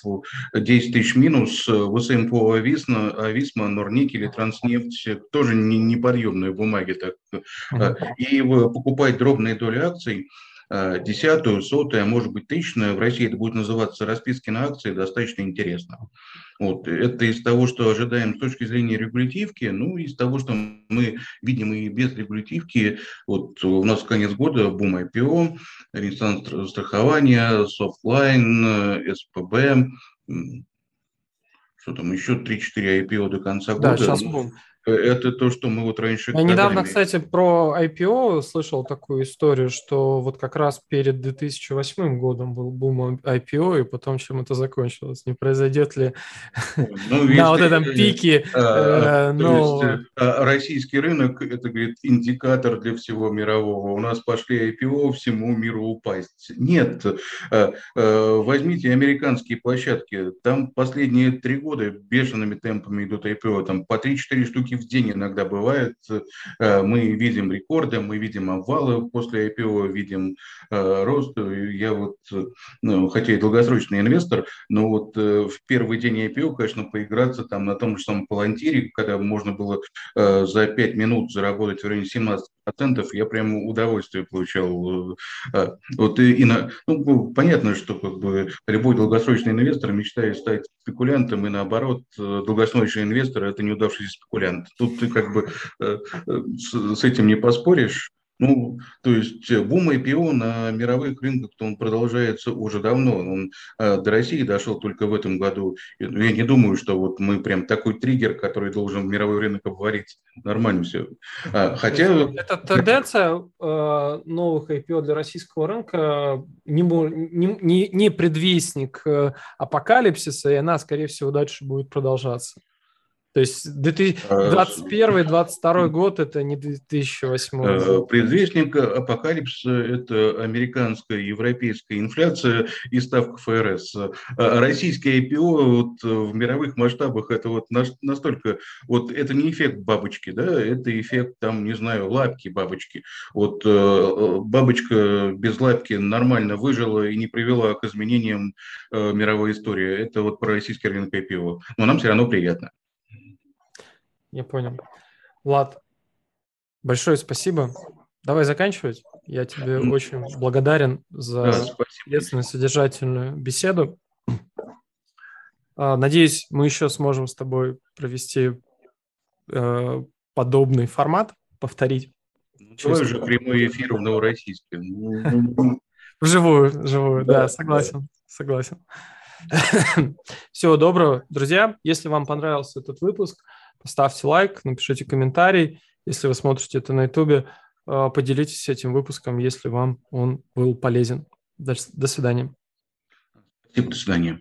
[0.54, 6.92] 10 тысяч минус в СМПО Ависма, Ависма, Норникель и Транснефть тоже не, неподъемные бумаги.
[6.92, 7.14] Так.
[7.74, 7.96] Uh-huh.
[8.16, 10.28] И покупать дробные доли акций
[10.70, 15.42] десятую, сотую, а может быть тысячную, в России это будет называться расписки на акции, достаточно
[15.42, 16.08] интересно.
[16.58, 16.88] Вот.
[16.88, 21.72] Это из того, что ожидаем с точки зрения регулятивки, ну, из того, что мы видим
[21.72, 22.98] и без регулятивки.
[23.26, 25.58] Вот у нас конец года бум IPO,
[25.92, 29.90] ренессанс страхования, софтлайн, СПБ,
[31.76, 33.90] что там, еще 3-4 IPO до конца года.
[33.90, 34.52] Да, сейчас бум.
[34.86, 36.30] Это то, что мы вот раньше...
[36.30, 42.54] Я недавно, кстати, про IPO слышал такую историю, что вот как раз перед 2008 годом
[42.54, 45.24] был бум IPO, и потом чем это закончилось?
[45.26, 46.12] Не произойдет ли
[47.10, 48.46] ну, на вот этом пике?
[48.54, 53.90] А, э, а, российский рынок– это, говорит, индикатор для всего мирового.
[53.90, 56.52] У нас пошли IPO всему миру упасть.
[56.56, 57.04] Нет.
[57.96, 60.30] Возьмите американские площадки.
[60.44, 63.66] Там последние три года бешеными темпами идут IPO.
[63.66, 65.94] Там по 3-4 штуки в день иногда бывает.
[66.58, 70.36] Э, мы видим рекорды, мы видим обвалы после IPO, видим
[70.70, 71.36] э, рост.
[71.36, 72.16] Я вот,
[72.82, 77.64] ну, хотя и долгосрочный инвестор, но вот э, в первый день IPO, конечно, поиграться там
[77.64, 79.80] на том же самом Палантире, когда можно было
[80.14, 85.16] за 5 минут заработать в районе 17 процентов, я прям удовольствие получал.
[85.54, 90.66] А, вот и, и на, ну, понятно, что как бы любой долгосрочный инвестор мечтает стать
[90.82, 94.66] спекулянтом, и наоборот, долгосрочный инвестор– это неудавшийся спекулянт.
[94.76, 95.48] Тут ты как бы
[95.78, 98.10] с, с этим не поспоришь.
[98.38, 103.18] Ну, то есть э, бум IPO на мировых рынках, то он продолжается уже давно.
[103.18, 105.76] Он э, до России дошел только в этом году.
[105.98, 110.18] Я не думаю, что вот мы прям такой триггер, который должен в мировой рынок обварить.
[110.44, 111.08] Нормально все.
[111.52, 112.06] А, хотя...
[112.06, 120.56] Эта тенденция э, новых IPO для российского рынка не, не, не предвестник э, апокалипсиса, и
[120.56, 122.60] она, скорее всего, дальше будет продолжаться.
[123.36, 128.00] То есть 2021-2022 год– это не 2008 э.
[128.08, 133.94] Предвестник апокалипсиса– это американская, европейская инфляция и ставка ФРС.
[133.94, 134.10] А
[134.58, 137.66] российские IPO вот в мировых масштабах– это вот
[138.00, 138.56] настолько…
[138.88, 143.02] Вот это не эффект бабочки, да, это эффект, там, не знаю, лапки бабочки.
[143.34, 148.54] Вот э, бабочка без лапки нормально выжила и не привела к изменениям
[148.92, 149.94] э, мировой истории.
[149.94, 151.58] Это вот про российский рынок IPO.
[151.76, 152.70] Но нам все равно приятно.
[154.32, 154.78] Я понял.
[155.44, 155.82] Влад,
[156.82, 157.70] большое спасибо.
[158.24, 159.04] Давай заканчивать.
[159.26, 161.50] Я тебе очень благодарен за
[162.04, 163.98] интересную, содержательную беседу.
[165.76, 168.52] А, надеюсь, мы еще сможем с тобой провести
[169.52, 170.04] э,
[170.34, 172.12] подобный формат, повторить.
[172.58, 174.78] Ну, давай уже прямой эфир в Новороссийске.
[176.20, 178.82] Вживую, вживую, да, согласен, согласен.
[180.50, 181.76] Всего доброго, друзья.
[181.82, 183.44] Если вам понравился этот выпуск,
[183.86, 185.80] Ставьте лайк, напишите комментарий.
[186.06, 187.30] Если вы смотрите это на YouTube,
[187.86, 191.26] э, поделитесь этим выпуском, если вам он был полезен.
[191.58, 192.54] До, свидания.
[193.64, 194.40] Спасибо, до свидания.